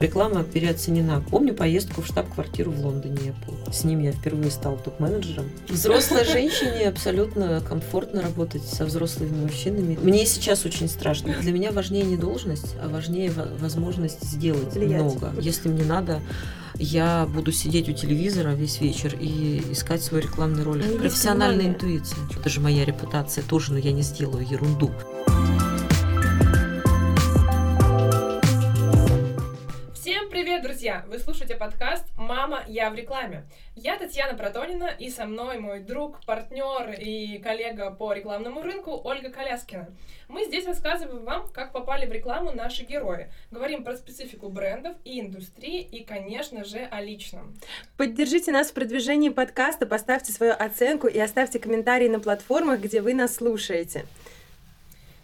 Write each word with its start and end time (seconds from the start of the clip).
Реклама 0.00 0.44
переоценена. 0.44 1.22
Помню 1.28 1.54
поездку 1.54 2.02
в 2.02 2.06
штаб-квартиру 2.06 2.70
в 2.70 2.84
Лондоне 2.84 3.34
Apple. 3.34 3.72
С 3.72 3.84
ним 3.84 4.00
я 4.00 4.12
впервые 4.12 4.50
стал 4.50 4.76
топ-менеджером. 4.76 5.46
Взрослой 5.68 6.24
женщине 6.32 6.88
абсолютно 6.88 7.60
комфортно 7.60 8.22
работать 8.22 8.62
со 8.62 8.84
взрослыми 8.84 9.42
мужчинами. 9.42 9.98
Мне 10.00 10.24
сейчас 10.24 10.64
очень 10.64 10.88
страшно. 10.88 11.34
Для 11.40 11.52
меня 11.52 11.72
важнее 11.72 12.04
не 12.04 12.16
должность, 12.16 12.76
а 12.82 12.88
важнее 12.88 13.32
возможность 13.58 14.22
сделать 14.22 14.74
Влиять. 14.74 15.02
много. 15.02 15.32
Если 15.40 15.68
мне 15.68 15.84
надо 15.84 16.20
я 16.78 17.26
буду 17.26 17.50
сидеть 17.50 17.88
у 17.88 17.92
телевизора 17.92 18.50
весь 18.50 18.80
вечер 18.80 19.16
и 19.18 19.62
искать 19.72 20.02
свой 20.02 20.20
рекламный 20.20 20.62
ролик. 20.62 20.86
Ну, 20.88 20.98
Профессиональная 20.98 21.66
интуиция. 21.66 22.18
Это 22.38 22.48
же 22.48 22.60
моя 22.60 22.84
репутация 22.84 23.42
тоже, 23.42 23.72
но 23.72 23.78
я 23.78 23.90
не 23.90 24.02
сделаю 24.02 24.46
ерунду. 24.48 24.92
Слушаете 31.48 31.64
подкаст 31.64 32.04
«Мама, 32.18 32.62
я 32.66 32.90
в 32.90 32.94
рекламе». 32.94 33.44
Я 33.74 33.96
Татьяна 33.96 34.36
Протонина, 34.36 34.90
и 34.98 35.08
со 35.08 35.24
мной 35.24 35.58
мой 35.58 35.80
друг, 35.80 36.20
партнер 36.26 36.94
и 37.00 37.38
коллега 37.38 37.90
по 37.90 38.12
рекламному 38.12 38.60
рынку 38.60 39.00
Ольга 39.02 39.30
Коляскина. 39.30 39.88
Мы 40.28 40.44
здесь 40.44 40.66
рассказываем 40.66 41.24
вам, 41.24 41.48
как 41.48 41.72
попали 41.72 42.04
в 42.04 42.12
рекламу 42.12 42.52
наши 42.52 42.84
герои. 42.84 43.30
Говорим 43.50 43.82
про 43.82 43.96
специфику 43.96 44.50
брендов 44.50 44.94
и 45.04 45.20
индустрии, 45.20 45.80
и, 45.80 46.04
конечно 46.04 46.64
же, 46.64 46.80
о 46.80 47.00
личном. 47.00 47.54
Поддержите 47.96 48.52
нас 48.52 48.70
в 48.70 48.74
продвижении 48.74 49.30
подкаста, 49.30 49.86
поставьте 49.86 50.32
свою 50.32 50.52
оценку 50.52 51.06
и 51.06 51.18
оставьте 51.18 51.58
комментарии 51.58 52.08
на 52.08 52.20
платформах, 52.20 52.80
где 52.80 53.00
вы 53.00 53.14
нас 53.14 53.36
слушаете. 53.36 54.04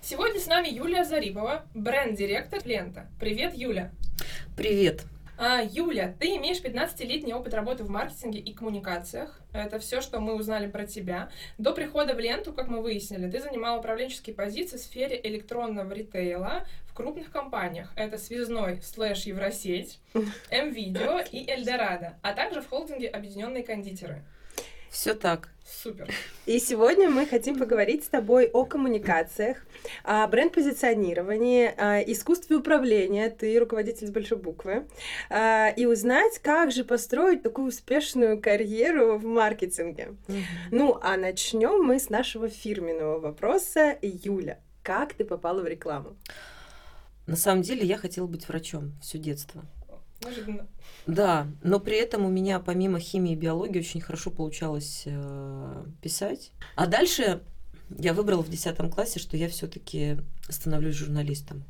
Сегодня 0.01 0.41
с 0.41 0.47
нами 0.47 0.69
Юлия 0.69 1.05
Зарипова, 1.05 1.67
бренд-директор 1.75 2.61
Лента. 2.65 3.09
Привет, 3.21 3.53
Юля! 3.55 3.91
Привет! 4.57 5.05
А, 5.37 5.63
Юля, 5.63 6.15
ты 6.21 6.37
имеешь 6.37 6.63
15-летний 6.63 7.35
опыт 7.35 7.55
работы 7.55 7.83
в 7.83 7.91
маркетинге 7.91 8.39
и 8.39 8.55
коммуникациях. 8.55 9.41
Это 9.53 9.81
все, 9.81 10.01
что 10.01 10.21
мы 10.21 10.35
узнали 10.35 10.69
про 10.71 10.87
тебя. 10.87 11.29
До 11.59 11.73
прихода 11.73 12.15
в 12.15 12.21
ленту, 12.21 12.53
как 12.53 12.69
мы 12.69 12.81
выяснили, 12.81 13.29
ты 13.29 13.41
занимала 13.41 13.79
управленческие 13.79 14.37
позиции 14.37 14.77
в 14.77 14.81
сфере 14.81 15.21
электронного 15.23 15.93
ритейла 15.93 16.67
в 16.87 16.95
крупных 16.95 17.33
компаниях. 17.33 17.93
Это 17.97 18.17
Связной 18.17 18.81
слэш 18.83 19.25
Евросеть, 19.25 19.99
М-Видео 20.51 21.21
и 21.33 21.51
Эльдорадо, 21.51 22.17
а 22.23 22.33
также 22.33 22.63
в 22.63 22.69
холдинге 22.69 23.09
Объединенные 23.09 23.65
кондитеры. 23.65 24.23
Все 24.91 25.15
так. 25.15 25.49
Супер. 25.65 26.09
И 26.47 26.59
сегодня 26.59 27.11
мы 27.11 27.27
хотим 27.27 27.59
поговорить 27.59 28.05
с 28.05 28.09
тобой 28.09 28.47
о 28.53 28.65
коммуникациях, 28.65 29.67
о 30.03 30.27
бренд-позиционировании, 30.27 31.67
о 31.77 32.01
искусстве 32.03 32.57
управления, 32.57 33.31
ты 33.31 33.59
руководитель 33.59 34.07
с 34.07 34.11
большой 34.11 34.39
буквы, 34.39 34.87
а, 35.31 35.69
и 35.69 35.87
узнать, 35.87 36.39
как 36.39 36.71
же 36.71 36.85
построить 36.85 37.43
такую 37.43 37.69
успешную 37.69 38.41
карьеру 38.41 39.19
в 39.19 39.25
маркетинге. 39.25 40.17
Mm-hmm. 40.27 40.43
Ну, 40.71 40.99
а 41.03 41.17
начнем 41.17 41.83
мы 41.83 41.99
с 41.99 42.11
нашего 42.11 42.49
фирменного 42.49 43.19
вопроса. 43.19 43.99
Юля, 44.03 44.61
как 44.83 45.15
ты 45.15 45.25
попала 45.25 45.63
в 45.63 45.67
рекламу? 45.67 46.17
На 47.27 47.37
самом 47.37 47.63
деле 47.63 47.87
я 47.87 47.97
хотела 47.97 48.27
быть 48.27 48.47
врачом 48.49 48.93
все 49.01 49.19
детство. 49.19 49.65
Неожиданно. 50.25 50.67
Да, 51.07 51.47
но 51.63 51.81
при 51.81 51.97
этом 51.97 52.25
у 52.25 52.31
меня 52.31 52.61
помимо 52.61 52.99
химии 52.99 53.33
и 53.33 53.37
биологии 53.37 53.81
очень 53.81 54.01
хорошо 54.01 54.31
получалось 54.31 55.03
э, 55.07 55.85
писать. 56.03 56.53
А 56.77 56.87
дальше 56.87 57.43
я 57.99 58.15
выбрала 58.15 58.43
в 58.43 58.49
10 58.49 58.77
классе, 58.93 59.21
что 59.21 59.37
я 59.37 59.49
все-таки 59.49 60.19
становлюсь 60.49 60.97
журналистом. 60.97 61.65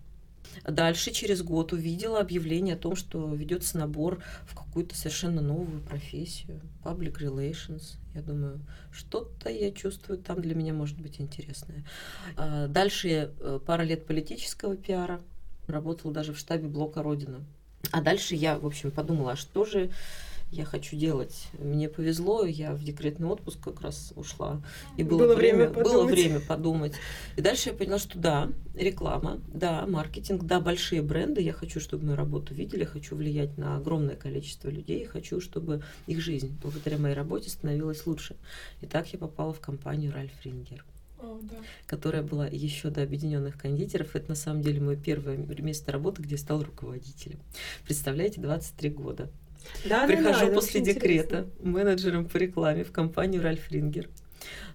Дальше 0.62 1.10
через 1.10 1.42
год 1.42 1.72
увидела 1.72 2.20
объявление 2.20 2.76
о 2.76 2.78
том, 2.78 2.94
что 2.94 3.34
ведется 3.34 3.76
набор 3.76 4.22
в 4.46 4.54
какую-то 4.54 4.94
совершенно 4.94 5.42
новую 5.42 5.82
профессию, 5.82 6.60
public 6.84 7.18
relations. 7.18 7.96
Я 8.14 8.22
думаю, 8.22 8.60
что-то 8.92 9.50
я 9.50 9.72
чувствую 9.72 10.18
там 10.18 10.40
для 10.40 10.54
меня 10.54 10.72
может 10.72 11.00
быть 11.00 11.20
интересное. 11.20 11.84
А 12.36 12.68
дальше 12.68 13.32
э, 13.38 13.60
пара 13.66 13.82
лет 13.82 14.06
политического 14.06 14.76
пиара. 14.76 15.20
Работала 15.66 16.12
даже 16.12 16.32
в 16.32 16.38
штабе 16.38 16.68
блока 16.68 17.02
Родина. 17.02 17.44
А 17.90 18.00
дальше 18.00 18.34
я, 18.34 18.58
в 18.58 18.66
общем, 18.66 18.90
подумала, 18.90 19.32
а 19.32 19.36
что 19.36 19.64
же 19.64 19.90
я 20.54 20.64
хочу 20.64 20.96
делать. 20.96 21.48
Мне 21.58 21.88
повезло, 21.88 22.44
я 22.44 22.74
в 22.74 22.84
декретный 22.84 23.26
отпуск 23.26 23.58
как 23.60 23.80
раз 23.80 24.12
ушла. 24.14 24.62
И 24.96 25.02
было, 25.02 25.18
было 25.18 25.34
время, 25.34 25.68
время 25.68 25.84
было 25.84 26.04
время 26.04 26.40
подумать. 26.40 26.94
И 27.36 27.42
дальше 27.42 27.70
я 27.70 27.74
поняла, 27.74 27.98
что 27.98 28.18
да, 28.18 28.48
реклама, 28.74 29.40
да, 29.48 29.84
маркетинг, 29.86 30.44
да, 30.44 30.60
большие 30.60 31.02
бренды. 31.02 31.40
Я 31.40 31.52
хочу, 31.52 31.80
чтобы 31.80 32.04
мою 32.04 32.16
работу 32.16 32.54
видели, 32.54 32.84
хочу 32.84 33.16
влиять 33.16 33.58
на 33.58 33.76
огромное 33.76 34.16
количество 34.16 34.68
людей, 34.68 35.04
хочу, 35.06 35.40
чтобы 35.40 35.82
их 36.06 36.20
жизнь 36.20 36.56
благодаря 36.62 36.98
моей 36.98 37.14
работе 37.14 37.50
становилась 37.50 38.06
лучше. 38.06 38.36
И 38.80 38.86
так 38.86 39.12
я 39.12 39.18
попала 39.18 39.52
в 39.52 39.60
компанию 39.60 40.12
Ральф 40.12 40.32
Рингер 40.44 40.84
да. 41.42 41.56
которая 41.86 42.22
была 42.22 42.46
еще 42.46 42.90
до 42.90 43.02
объединенных 43.02 43.58
кондитеров. 43.58 44.16
Это 44.16 44.30
на 44.30 44.34
самом 44.34 44.62
деле 44.62 44.80
мое 44.80 44.96
первое 44.96 45.36
место 45.36 45.92
работы, 45.92 46.22
где 46.22 46.32
я 46.34 46.38
стал 46.38 46.62
руководителем. 46.62 47.38
Представляете, 47.84 48.40
23 48.40 48.90
года. 48.90 49.30
Да, 49.88 50.06
Прихожу 50.06 50.40
да, 50.40 50.46
да, 50.46 50.54
после 50.54 50.80
декрета 50.80 51.40
интересно. 51.40 51.70
менеджером 51.70 52.26
по 52.26 52.36
рекламе 52.36 52.84
в 52.84 52.92
компанию 52.92 53.42
Ральф 53.42 53.70
Рингер. 53.70 54.08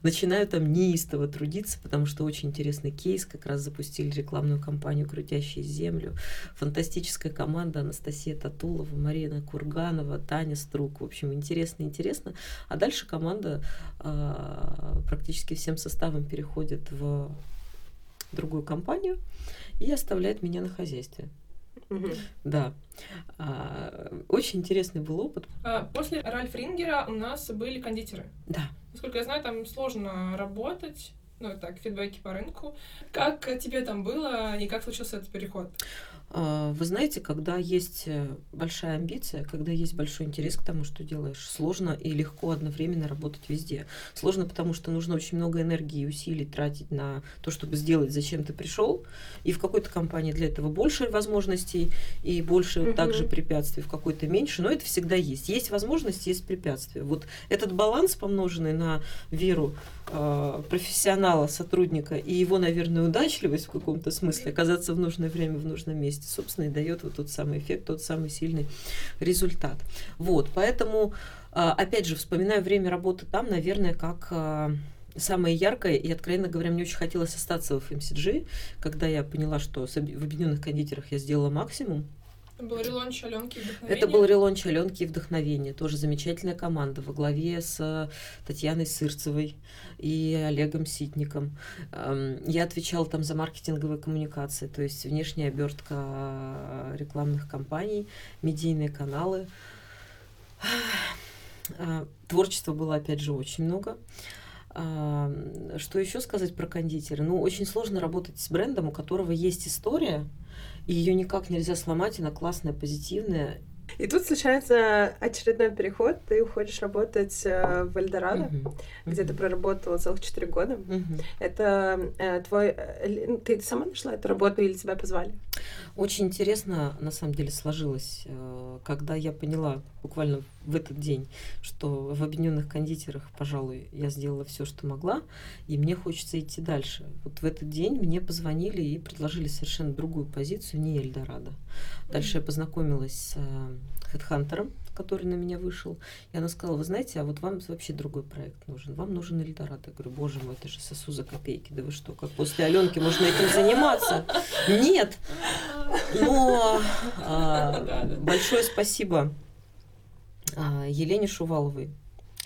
Начинаю 0.04 0.48
там 0.48 0.72
неистово 0.72 1.28
трудиться, 1.28 1.80
потому 1.82 2.06
что 2.06 2.24
очень 2.24 2.50
интересный 2.50 2.92
кейс. 2.92 3.26
Как 3.26 3.46
раз 3.46 3.62
запустили 3.62 4.10
рекламную 4.10 4.62
кампанию 4.62 5.08
«Крутящие 5.08 5.64
землю». 5.64 6.16
Фантастическая 6.56 7.32
команда 7.32 7.82
Анастасия 7.82 8.36
Татулова, 8.36 8.96
Марина 8.96 9.42
Курганова, 9.42 10.20
Таня 10.20 10.56
Струк. 10.56 11.02
В 11.02 11.06
общем, 11.06 11.34
интересно-интересно. 11.34 12.34
А 12.68 12.76
дальше 12.78 13.08
команда 13.08 13.64
э, 14.00 15.02
практически 15.08 15.54
всем 15.54 15.78
составом 15.78 16.26
переходит 16.26 16.92
в 16.92 17.32
другую 18.32 18.64
компанию 18.64 19.18
и 19.80 19.92
оставляет 19.92 20.42
меня 20.42 20.62
на 20.62 20.70
хозяйстве. 20.70 21.30
Угу. 21.90 22.10
Да. 22.44 22.74
А, 23.38 24.12
очень 24.28 24.60
интересный 24.60 25.02
был 25.02 25.20
опыт. 25.20 25.48
А, 25.64 25.86
после 25.94 26.22
Ральф 26.22 26.54
Рингера 26.54 27.06
у 27.08 27.14
нас 27.14 27.50
были 27.50 27.82
кондитеры. 27.82 28.26
Да. 28.48 28.70
Насколько 29.00 29.20
я 29.20 29.24
знаю, 29.24 29.42
там 29.42 29.66
сложно 29.66 30.36
работать. 30.36 31.14
Ну, 31.40 31.58
так, 31.58 31.78
фидбэки 31.78 32.20
по 32.20 32.34
рынку. 32.34 32.76
Как 33.14 33.48
тебе 33.60 33.80
там 33.80 34.04
было 34.04 34.58
и 34.58 34.68
как 34.68 34.84
случился 34.84 35.16
этот 35.16 35.30
переход? 35.30 35.72
А, 36.32 36.72
вы 36.74 36.86
знаете, 36.86 37.22
когда 37.22 37.58
есть 37.58 38.04
э, 38.06 38.28
большая 38.52 38.98
амбиция, 38.98 39.44
когда 39.44 39.72
есть 39.72 39.96
большой 39.96 40.28
интерес 40.28 40.58
к 40.58 40.64
тому, 40.64 40.84
что 40.84 41.04
делаешь, 41.04 41.50
сложно 41.50 41.98
и 42.00 42.12
легко 42.12 42.52
одновременно 42.52 43.08
работать 43.08 43.42
везде. 43.48 43.88
Сложно, 44.14 44.46
потому 44.46 44.74
что 44.74 44.92
нужно 44.92 45.16
очень 45.16 45.38
много 45.38 45.62
энергии 45.62 46.02
и 46.02 46.06
усилий 46.06 46.46
тратить 46.46 46.92
на 46.92 47.24
то, 47.42 47.50
чтобы 47.50 47.78
сделать, 47.78 48.12
зачем 48.12 48.44
ты 48.44 48.54
пришел. 48.54 49.04
И 49.44 49.52
в 49.52 49.60
какой-то 49.60 49.90
компании 49.90 50.32
для 50.32 50.48
этого 50.48 50.70
больше 50.70 51.10
возможностей 51.10 51.92
и 52.24 52.42
больше 52.44 52.82
угу. 52.82 52.94
также 52.94 53.24
препятствий, 53.24 53.82
в 53.82 53.88
какой-то 53.88 54.28
меньше. 54.28 54.62
Но 54.62 54.70
это 54.70 54.86
всегда 54.86 55.16
есть. 55.16 55.50
Есть 55.50 55.72
возможности, 55.72 56.30
есть 56.30 56.46
препятствия. 56.46 57.02
Вот 57.02 57.26
этот 57.50 57.74
баланс, 57.74 58.16
помноженный 58.16 58.74
на 58.74 59.02
веру 59.32 59.74
э, 60.12 60.62
профессионала, 60.70 61.48
сотрудника 61.48 62.16
и 62.16 62.34
его, 62.34 62.60
наверное, 62.60 63.04
удачливость 63.04 63.66
в 63.66 63.72
каком-то 63.72 64.12
смысле, 64.12 64.52
оказаться 64.52 64.94
в 64.94 65.00
нужное 65.00 65.30
время 65.30 65.58
в 65.58 65.66
нужном 65.66 65.98
месте, 65.98 66.19
месте, 66.20 66.28
собственно, 66.28 66.66
и 66.66 66.70
дает 66.70 67.04
вот 67.04 67.16
тот 67.16 67.30
самый 67.30 67.60
эффект, 67.60 67.86
тот 67.86 68.02
самый 68.02 68.30
сильный 68.30 68.68
результат. 69.20 69.78
Вот, 70.18 70.50
поэтому, 70.54 71.14
а, 71.52 71.72
опять 71.72 72.06
же, 72.06 72.16
вспоминаю 72.16 72.62
время 72.62 72.90
работы 72.90 73.26
там, 73.26 73.50
наверное, 73.50 73.94
как 73.94 74.28
а, 74.32 74.72
самое 75.16 75.56
яркое, 75.56 75.96
и, 75.96 76.12
откровенно 76.12 76.48
говоря, 76.48 76.72
мне 76.72 76.84
очень 76.84 76.98
хотелось 76.98 77.36
остаться 77.36 77.80
в 77.80 77.92
MCG, 77.92 78.48
когда 78.80 79.08
я 79.08 79.24
поняла, 79.24 79.60
что 79.60 79.88
в 79.88 79.98
Объединенных 79.98 80.62
кондитерах 80.62 81.12
я 81.12 81.18
сделала 81.18 81.50
максимум, 81.50 82.06
это 82.60 82.68
был 82.68 82.82
релонч 82.82 83.24
Аленки 83.24 83.58
и 83.58 83.62
вдохновение. 83.62 83.98
Это 83.98 84.08
был 84.08 84.26
релонч 84.26 84.66
Аленки 84.66 85.04
и 85.04 85.06
вдохновение. 85.06 85.74
Тоже 85.74 85.96
замечательная 85.96 86.56
команда 86.56 87.02
во 87.02 87.14
главе 87.14 87.62
с 87.62 88.12
Татьяной 88.46 88.86
Сырцевой 88.86 89.56
и 89.98 90.34
Олегом 90.46 90.86
Ситником. 90.86 91.58
Эм, 91.94 92.44
я 92.46 92.66
отвечала 92.66 93.06
там 93.06 93.24
за 93.24 93.34
маркетинговые 93.34 93.98
коммуникации, 93.98 94.68
то 94.68 94.82
есть 94.82 95.06
внешняя 95.06 95.48
обертка 95.48 96.94
рекламных 96.98 97.48
кампаний, 97.48 98.10
медийные 98.42 98.90
каналы. 98.90 99.48
Э, 101.78 102.06
творчества 102.28 102.74
было, 102.74 102.96
опять 102.96 103.22
же, 103.22 103.32
очень 103.32 103.64
много. 103.64 103.98
Что 104.72 106.00
еще 106.00 106.22
сказать 106.22 106.56
про 106.56 106.68
кондитера? 106.68 107.24
Ну, 107.24 107.42
очень 107.42 107.66
сложно 107.66 108.00
работать 108.00 108.40
с 108.40 108.50
брендом, 108.52 108.90
у 108.90 108.92
которого 108.92 109.32
есть 109.32 109.68
история, 109.68 110.26
и 110.86 110.94
ее 110.94 111.14
никак 111.14 111.50
нельзя 111.50 111.76
сломать, 111.76 112.20
она 112.20 112.32
классная, 112.32 112.74
позитивная. 112.74 113.62
И 113.98 114.08
тут 114.08 114.24
случается 114.24 115.14
очередной 115.20 115.72
переход, 115.72 116.18
ты 116.28 116.44
уходишь 116.44 116.80
работать 116.82 117.42
э, 117.46 117.86
в 117.86 117.98
Эльдорадо, 117.98 118.44
uh-huh. 118.44 118.74
где 119.06 119.24
uh-huh. 119.24 119.28
ты 119.28 119.34
проработала 119.34 119.98
целых 119.98 120.22
четыре 120.22 120.48
года. 120.48 120.76
Uh-huh. 120.76 121.22
Это 121.40 122.14
э, 122.18 122.42
твой... 122.42 122.68
Э, 122.68 123.38
ты 123.44 123.60
сама 123.62 123.86
нашла 123.86 124.14
эту 124.14 124.28
работу 124.28 124.62
или 124.62 124.74
тебя 124.74 124.96
позвали? 124.96 125.34
Очень 125.96 126.28
интересно, 126.28 126.96
на 127.00 127.12
самом 127.12 127.34
деле, 127.34 127.52
сложилось, 127.52 128.24
э, 128.26 128.80
когда 128.86 129.16
я 129.16 129.32
поняла 129.32 129.82
буквально 130.02 130.44
в 130.70 130.76
этот 130.76 131.00
день, 131.00 131.28
что 131.62 132.14
в 132.14 132.24
объединенных 132.24 132.68
кондитерах, 132.68 133.30
пожалуй, 133.38 133.90
я 133.92 134.10
сделала 134.10 134.46
все, 134.46 134.66
что 134.66 134.86
могла, 134.86 135.24
и 135.68 135.78
мне 135.78 135.96
хочется 135.96 136.40
идти 136.40 136.62
дальше. 136.62 137.06
Вот 137.24 137.42
в 137.42 137.46
этот 137.46 137.70
день 137.70 137.96
мне 137.96 138.22
позвонили 138.22 138.82
и 138.82 139.00
предложили 139.00 139.48
совершенно 139.48 139.94
другую 139.94 140.26
позицию, 140.26 140.82
не 140.82 140.98
Эльдорадо. 141.00 141.54
Дальше 142.12 142.38
я 142.38 142.44
познакомилась 142.44 143.34
с 143.34 143.38
хедхантером, 144.12 144.72
который 144.96 145.26
на 145.26 145.36
меня 145.36 145.58
вышел. 145.58 145.98
И 146.34 146.38
она 146.38 146.50
сказала, 146.50 146.78
вы 146.78 146.84
знаете, 146.84 147.20
а 147.20 147.24
вот 147.24 147.40
вам 147.40 147.60
вообще 147.68 147.94
другой 147.94 148.24
проект 148.24 148.68
нужен. 148.68 148.94
Вам 148.94 149.14
нужен 149.14 149.40
Эльдорадо. 149.40 149.82
Я 149.88 149.94
говорю, 149.94 150.12
боже 150.12 150.40
мой, 150.44 150.54
это 150.54 150.68
же 150.68 150.80
сосу 150.80 151.12
за 151.12 151.24
копейки. 151.24 151.74
Да 151.74 151.84
вы 151.84 151.92
что, 151.92 152.14
как 152.14 152.30
после 152.32 152.66
Аленки 152.66 153.00
можно 153.00 153.26
этим 153.26 153.50
заниматься? 153.54 154.26
Нет. 154.68 155.18
Но 156.20 156.82
а, 157.18 158.06
большое 158.20 158.64
спасибо 158.64 159.34
Елене 160.88 161.28
Шуваловой. 161.28 161.90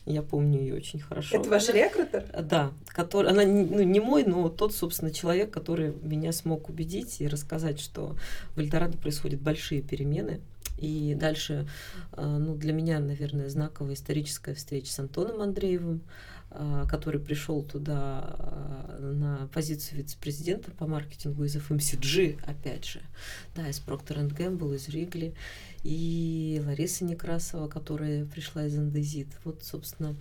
Я 0.05 0.21
помню 0.21 0.59
ее 0.59 0.75
очень 0.75 0.99
хорошо. 0.99 1.37
Это 1.37 1.49
ваш 1.49 1.69
рекрутер? 1.69 2.25
Да, 2.43 2.73
который, 2.87 3.31
она 3.31 3.45
ну, 3.45 3.83
не 3.83 4.01
мой, 4.01 4.25
но 4.25 4.49
тот, 4.49 4.73
собственно, 4.75 5.11
человек, 5.11 5.51
который 5.51 5.93
меня 6.01 6.33
смог 6.33 6.69
убедить 6.69 7.21
и 7.21 7.27
рассказать, 7.27 7.79
что 7.79 8.17
в 8.55 8.59
Эльдорадо 8.59 8.97
происходят 8.97 9.39
большие 9.39 9.81
перемены. 9.81 10.41
И 10.77 11.15
дальше, 11.15 11.67
а, 12.11 12.37
ну, 12.37 12.55
для 12.55 12.73
меня, 12.73 12.99
наверное, 12.99 13.47
знаковая 13.47 13.93
историческая 13.93 14.53
встреча 14.55 14.91
с 14.91 14.99
Антоном 14.99 15.41
Андреевым, 15.41 16.01
а, 16.55 16.85
который 16.87 17.21
пришел 17.21 17.63
туда 17.63 18.35
а, 18.37 18.97
на 18.99 19.47
позицию 19.53 19.99
вице-президента 19.99 20.71
по 20.71 20.85
маркетингу 20.85 21.45
из 21.45 21.55
FMCG, 21.55 22.39
опять 22.45 22.85
же, 22.85 23.01
да, 23.55 23.69
из 23.69 23.79
Procter 23.79 24.29
Gamble, 24.29 24.75
из 24.75 24.89
Ригли, 24.89 25.33
и 25.83 26.61
Лариса 26.65 27.03
Некрасова, 27.03 27.67
которая 27.67 28.25
пришла 28.25 28.65
из 28.65 28.77
Андезит. 28.77 29.27
Вот, 29.43 29.63
собственно, 29.63 30.15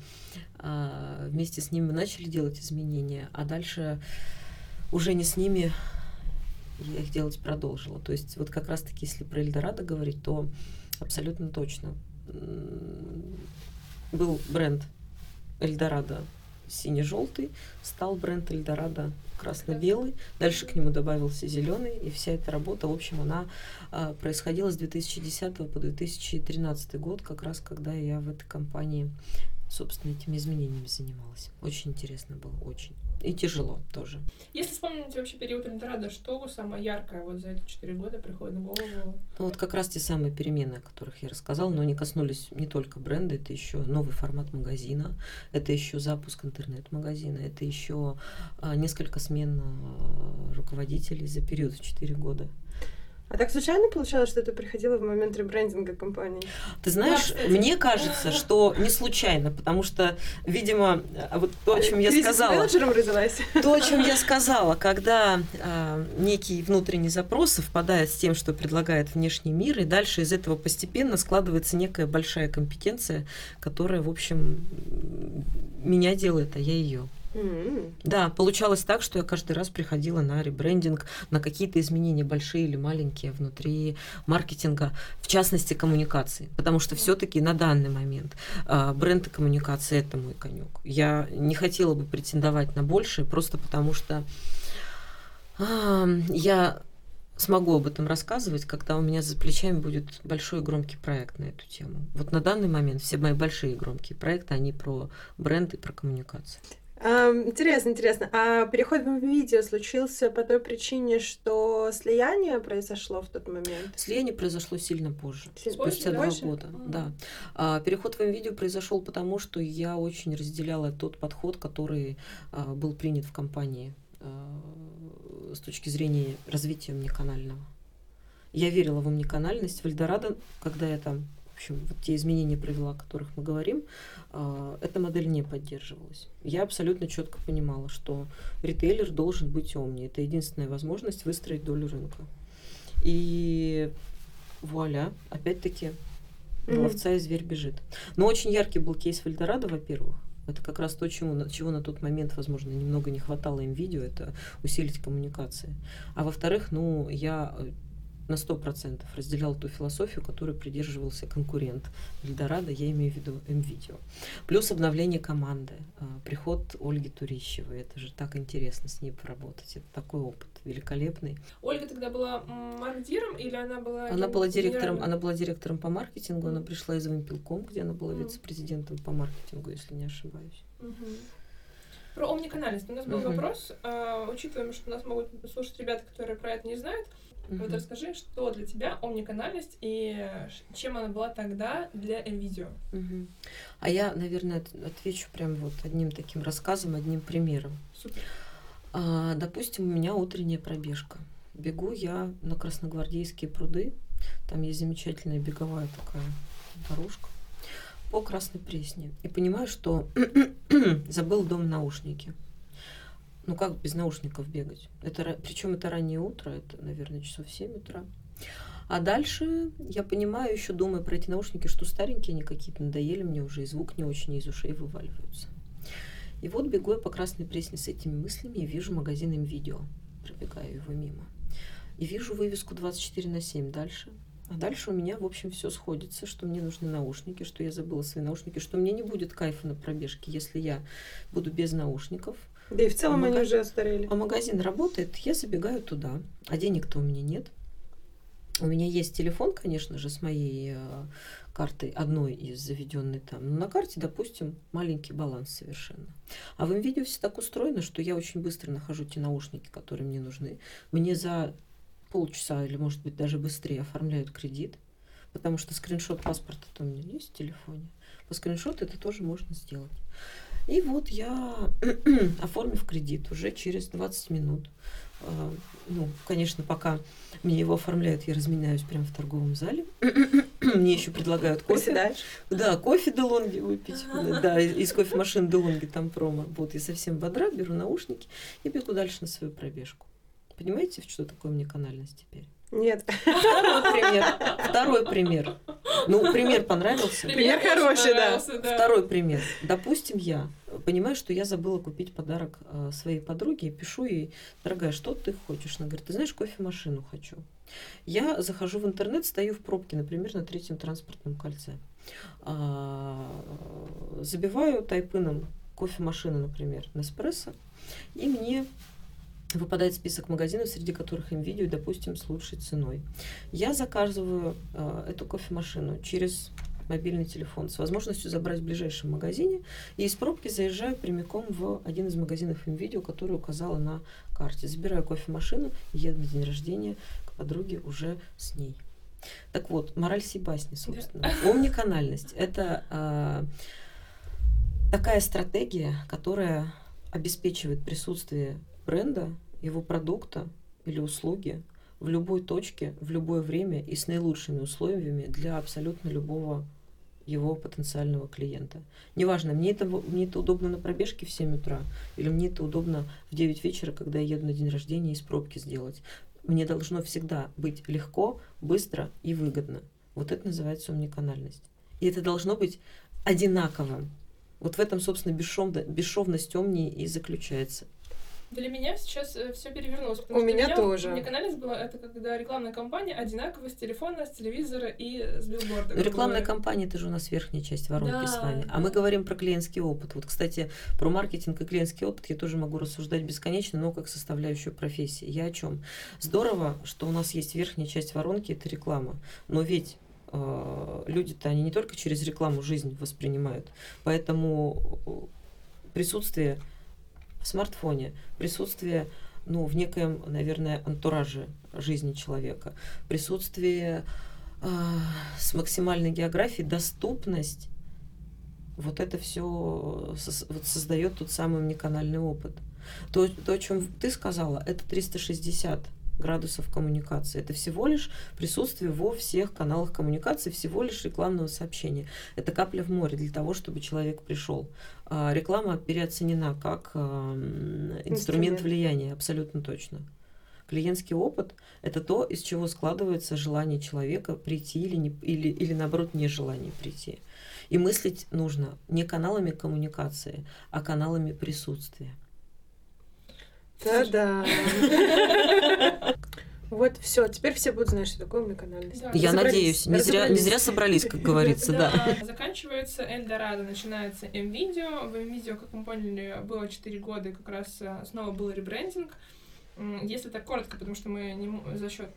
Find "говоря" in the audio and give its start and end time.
386.41-386.55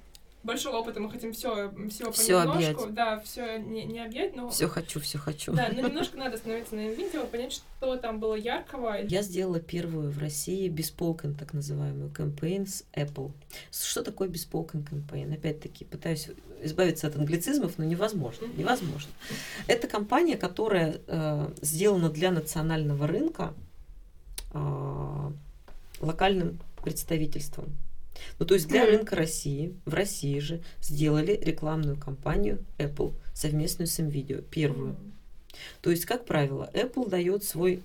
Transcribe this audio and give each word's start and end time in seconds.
большого 0.45 0.77
опыта 0.77 0.99
мы 0.99 1.11
хотим 1.11 1.33
все 1.33 1.71
всего 1.89 2.11
Всё 2.11 2.39
понемножку. 2.45 2.83
объять. 2.83 2.93
Да, 2.93 3.19
все 3.19 3.57
не, 3.57 3.83
не 3.85 3.99
объять, 3.99 4.35
но 4.35 4.49
Все 4.49 4.67
хочу, 4.67 4.99
все 4.99 5.17
хочу. 5.17 5.53
да, 5.53 5.69
но 5.73 5.81
немножко 5.81 6.17
надо 6.17 6.35
остановиться 6.35 6.75
на 6.75 6.81
М-видео, 6.87 7.25
понять, 7.25 7.53
что 7.53 7.95
там 7.97 8.19
было 8.19 8.35
яркого. 8.35 9.01
Я 9.01 9.21
сделала 9.21 9.59
первую 9.59 10.11
в 10.11 10.19
России 10.19 10.67
бесполкан, 10.69 11.33
так 11.35 11.53
называемую, 11.53 12.11
кампейн 12.11 12.67
с 12.67 12.83
Apple. 12.93 13.31
Что 13.71 14.03
такое 14.03 14.27
бесполкан 14.27 14.83
кампейн? 14.83 15.33
Опять-таки, 15.33 15.83
пытаюсь 15.85 16.29
избавиться 16.61 17.07
от 17.07 17.15
англицизмов, 17.15 17.77
но 17.77 17.83
невозможно. 17.83 18.47
Невозможно. 18.55 19.11
Это 19.67 19.87
компания, 19.87 20.37
которая 20.37 21.01
э, 21.07 21.49
сделана 21.61 22.09
для 22.09 22.31
национального 22.31 23.07
рынка 23.07 23.53
э, 24.53 25.31
локальным 26.01 26.59
представительством. 26.83 27.75
Ну, 28.39 28.45
то 28.45 28.53
есть 28.53 28.67
для 28.67 28.85
рынка 28.85 29.15
России, 29.15 29.75
в 29.85 29.93
России 29.93 30.39
же 30.39 30.61
сделали 30.81 31.39
рекламную 31.41 31.97
кампанию 31.97 32.63
Apple, 32.77 33.13
совместную 33.33 33.87
с 33.87 33.99
NVIDIA, 33.99 34.41
первую. 34.41 34.95
То 35.81 35.91
есть, 35.91 36.05
как 36.05 36.25
правило, 36.25 36.69
Apple 36.73 37.09
дает 37.09 37.43
свой 37.43 37.81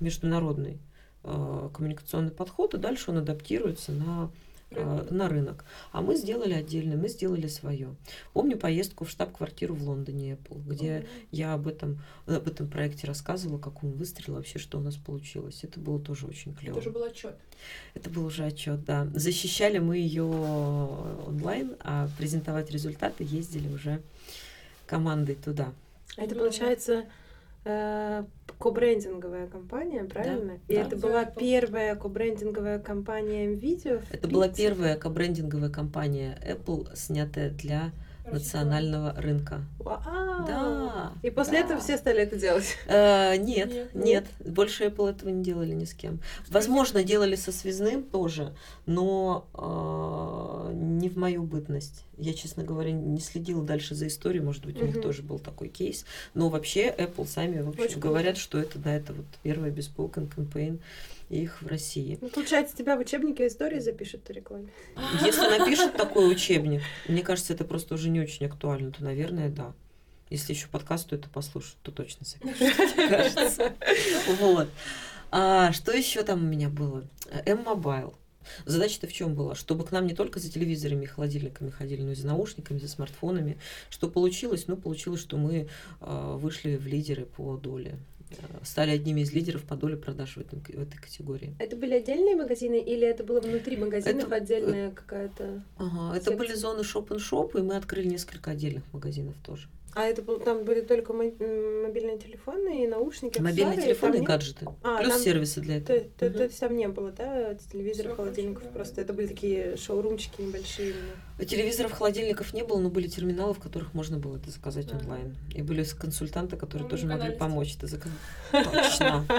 международный 0.00 0.78
э, 1.24 1.70
коммуникационный 1.72 2.32
подход, 2.32 2.74
и 2.74 2.78
дальше 2.78 3.10
он 3.10 3.18
адаптируется 3.18 3.92
на 3.92 4.30
а, 4.76 5.06
на 5.10 5.28
рынок. 5.28 5.64
А 5.92 6.00
мы 6.00 6.16
сделали 6.16 6.52
отдельно, 6.52 6.96
мы 6.96 7.08
сделали 7.08 7.46
свое. 7.46 7.94
Помню 8.32 8.56
поездку 8.56 9.04
в 9.04 9.10
штаб-квартиру 9.10 9.74
в 9.74 9.82
Лондоне 9.82 10.32
Apple, 10.32 10.62
где 10.66 11.06
я 11.30 11.54
об 11.54 11.66
этом, 11.66 12.00
об 12.26 12.46
этом 12.46 12.68
проекте 12.68 13.06
рассказывала, 13.06 13.58
как 13.58 13.82
он 13.84 13.92
выстрелил, 13.92 14.34
вообще, 14.34 14.58
что 14.58 14.78
у 14.78 14.80
нас 14.80 14.96
получилось. 14.96 15.60
Это 15.62 15.80
было 15.80 15.98
тоже 16.00 16.26
очень 16.26 16.54
клево. 16.54 16.72
Это 16.72 16.80
уже 16.80 16.90
был 16.90 17.04
отчет. 17.04 17.36
Это 17.94 18.10
был 18.10 18.26
уже 18.26 18.44
отчет, 18.44 18.84
да. 18.84 19.08
Защищали 19.14 19.78
мы 19.78 19.98
ее 19.98 20.24
онлайн, 20.24 21.76
а 21.80 22.08
презентовать 22.18 22.70
результаты 22.70 23.24
ездили 23.24 23.68
уже 23.68 24.02
командой 24.86 25.36
туда. 25.36 25.72
Это 26.16 26.34
получается 26.34 26.92
э, 26.92 27.04
кобрендинговая 27.64 29.46
компания, 29.48 30.04
правильно? 30.04 30.54
Да, 30.68 30.74
И 30.74 30.76
да. 30.76 30.82
это 30.82 30.96
была 30.96 31.24
первая 31.24 31.96
кобрендинговая 31.96 32.78
компания 32.78 33.52
MVideo. 33.52 34.02
Это 34.10 34.28
была 34.28 34.48
первая 34.48 34.96
кобрендинговая 34.96 35.70
компания 35.70 36.38
Apple, 36.46 36.94
снятая 36.94 37.50
для 37.50 37.92
национального 38.30 39.12
рынка. 39.14 39.62
Вау! 39.78 40.46
Да. 40.46 41.12
И 41.22 41.30
после 41.30 41.58
да. 41.58 41.64
этого 41.64 41.80
все 41.80 41.96
стали 41.96 42.22
это 42.22 42.36
делать. 42.36 42.76
Э, 42.86 43.36
нет, 43.36 43.72
Нет. 43.72 43.94
нет, 43.94 44.26
больше 44.40 44.84
Apple 44.84 45.10
этого 45.10 45.30
не 45.30 45.42
делали 45.42 45.72
ни 45.72 45.84
с 45.84 45.94
кем. 45.94 46.20
Возможно, 46.48 47.02
делали 47.02 47.36
со 47.36 47.52
связным 47.52 48.02
тоже, 48.02 48.54
но 48.86 49.46
э, 49.54 50.72
не 50.74 51.08
в 51.08 51.16
мою 51.16 51.42
бытность. 51.42 52.04
Я, 52.18 52.34
честно 52.34 52.62
говоря, 52.62 52.92
не 52.92 53.20
следила 53.20 53.64
дальше 53.64 53.94
за 53.94 54.06
историей, 54.06 54.42
может 54.42 54.64
быть, 54.64 54.80
у 54.80 54.84
них 54.84 55.00
тоже 55.00 55.22
был 55.22 55.38
такой 55.38 55.68
кейс. 55.68 56.04
Но 56.34 56.48
вообще 56.48 56.88
Apple 56.88 57.26
сами 57.26 57.60
в 57.60 57.70
общем, 57.70 57.82
Очень 57.82 58.00
говорят, 58.00 58.36
что 58.36 58.58
это, 58.58 58.78
да, 58.78 58.92
это 58.92 59.12
вот 59.12 59.26
первая 59.42 59.70
бесполкан 59.70 60.28
кампейн 60.28 60.80
их 61.28 61.62
в 61.62 61.66
России. 61.66 62.18
Ну, 62.20 62.28
получается, 62.28 62.76
тебя 62.76 62.96
в 62.96 63.00
учебнике 63.00 63.46
истории 63.46 63.78
запишут 63.78 64.28
о 64.30 64.32
рекламе. 64.32 64.68
Если 65.24 65.58
напишут 65.58 65.96
такой 65.96 66.30
учебник, 66.30 66.82
мне 67.08 67.22
кажется, 67.22 67.52
это 67.52 67.64
просто 67.64 67.94
уже 67.94 68.10
не 68.10 68.20
очень 68.20 68.46
актуально, 68.46 68.92
то, 68.92 69.02
наверное, 69.02 69.48
да. 69.48 69.74
Если 70.30 70.54
еще 70.54 70.68
подкаст, 70.68 71.10
то 71.10 71.16
это 71.16 71.28
послушают, 71.28 71.76
то 71.82 71.92
точно 71.92 72.24
запишут, 72.24 72.96
мне 72.96 73.08
кажется. 73.08 73.74
Вот. 74.40 74.68
А 75.30 75.72
что 75.72 75.92
еще 75.92 76.22
там 76.22 76.42
у 76.42 76.46
меня 76.46 76.68
было? 76.68 77.04
M-Mobile. 77.46 78.14
Задача-то 78.64 79.06
в 79.06 79.12
чем 79.12 79.34
была? 79.34 79.54
Чтобы 79.54 79.84
к 79.84 79.92
нам 79.92 80.06
не 80.06 80.14
только 80.14 80.40
за 80.40 80.50
телевизорами 80.50 81.04
и 81.04 81.06
холодильниками 81.06 81.70
ходили, 81.70 82.02
но 82.02 82.12
и 82.12 82.14
за 82.14 82.26
наушниками, 82.26 82.78
за 82.78 82.88
смартфонами. 82.88 83.58
Что 83.90 84.08
получилось? 84.08 84.64
Ну, 84.66 84.76
получилось, 84.76 85.20
что 85.20 85.36
мы 85.36 85.68
э, 86.00 86.36
вышли 86.38 86.76
в 86.76 86.86
лидеры 86.86 87.24
по 87.24 87.56
доле. 87.56 87.98
Э, 88.40 88.64
Стали 88.64 88.90
одними 88.92 89.20
из 89.22 89.32
лидеров 89.32 89.62
по 89.64 89.76
доле 89.76 89.96
продаж 89.96 90.36
в, 90.36 90.40
этом, 90.40 90.60
в 90.60 90.68
этой 90.82 90.98
категории. 91.00 91.54
Это 91.58 91.76
были 91.76 91.94
отдельные 91.94 92.36
магазины 92.36 92.78
или 92.80 93.06
это 93.06 93.24
было 93.24 93.40
внутри 93.40 93.76
магазинов 93.76 94.26
Это- 94.26 94.36
отдельная 94.36 94.90
какая-то... 94.90 95.62
Ага, 95.76 96.16
это 96.16 96.24
Секции. 96.26 96.38
были 96.38 96.54
зоны 96.54 96.84
шоп-н-шоп, 96.84 97.56
и 97.56 97.62
мы 97.62 97.76
открыли 97.76 98.06
несколько 98.08 98.50
отдельных 98.52 98.84
магазинов 98.92 99.34
тоже. 99.44 99.68
А 99.94 100.04
это 100.04 100.22
был, 100.22 100.40
там 100.40 100.64
были 100.64 100.80
только 100.80 101.12
мобильные 101.12 102.16
телефоны 102.18 102.82
и 102.84 102.86
наушники, 102.86 103.38
Мобильные 103.40 103.74
аксессуары, 103.74 103.82
телефоны 103.92 104.16
и 104.16 104.20
не- 104.20 104.26
гаджеты. 104.26 104.66
А, 104.82 104.98
Плюс 105.02 105.12
там- 105.12 105.20
сервисы 105.22 105.60
для 105.60 105.80
То, 105.82 105.92
этого. 105.92 106.10
то- 106.18 106.24
Мгм. 106.26 106.34
то 106.38 106.42
есть 106.44 106.60
там 106.60 106.76
не 106.78 106.88
было, 106.88 107.10
да, 107.12 107.54
телевизоров, 107.70 108.16
холодильников, 108.16 108.62
хорошо, 108.62 108.72
да. 108.72 108.78
просто 108.78 109.00
это 109.02 109.12
были 109.12 109.26
такие 109.26 109.76
шоурумчики 109.76 110.40
небольшие 110.40 110.90
именно. 110.92 111.12
Телевизоров, 111.46 111.92
холодильников 111.92 112.52
не 112.54 112.62
было, 112.62 112.78
но 112.78 112.88
были 112.88 113.08
терминалы, 113.08 113.54
в 113.54 113.58
которых 113.58 113.94
можно 113.94 114.18
было 114.18 114.36
это 114.36 114.50
заказать 114.50 114.86
Ага. 114.90 114.98
онлайн. 115.00 115.36
И 115.54 115.62
были 115.62 115.84
консультанты, 115.84 116.56
которые 116.56 116.84
Ну, 116.84 116.88
тоже 116.90 117.06
могли 117.06 117.18
канале 117.20 117.38
помочь 117.38 117.74
это 117.76 117.86
заказать. 117.86 118.18
Точно. 118.50 119.24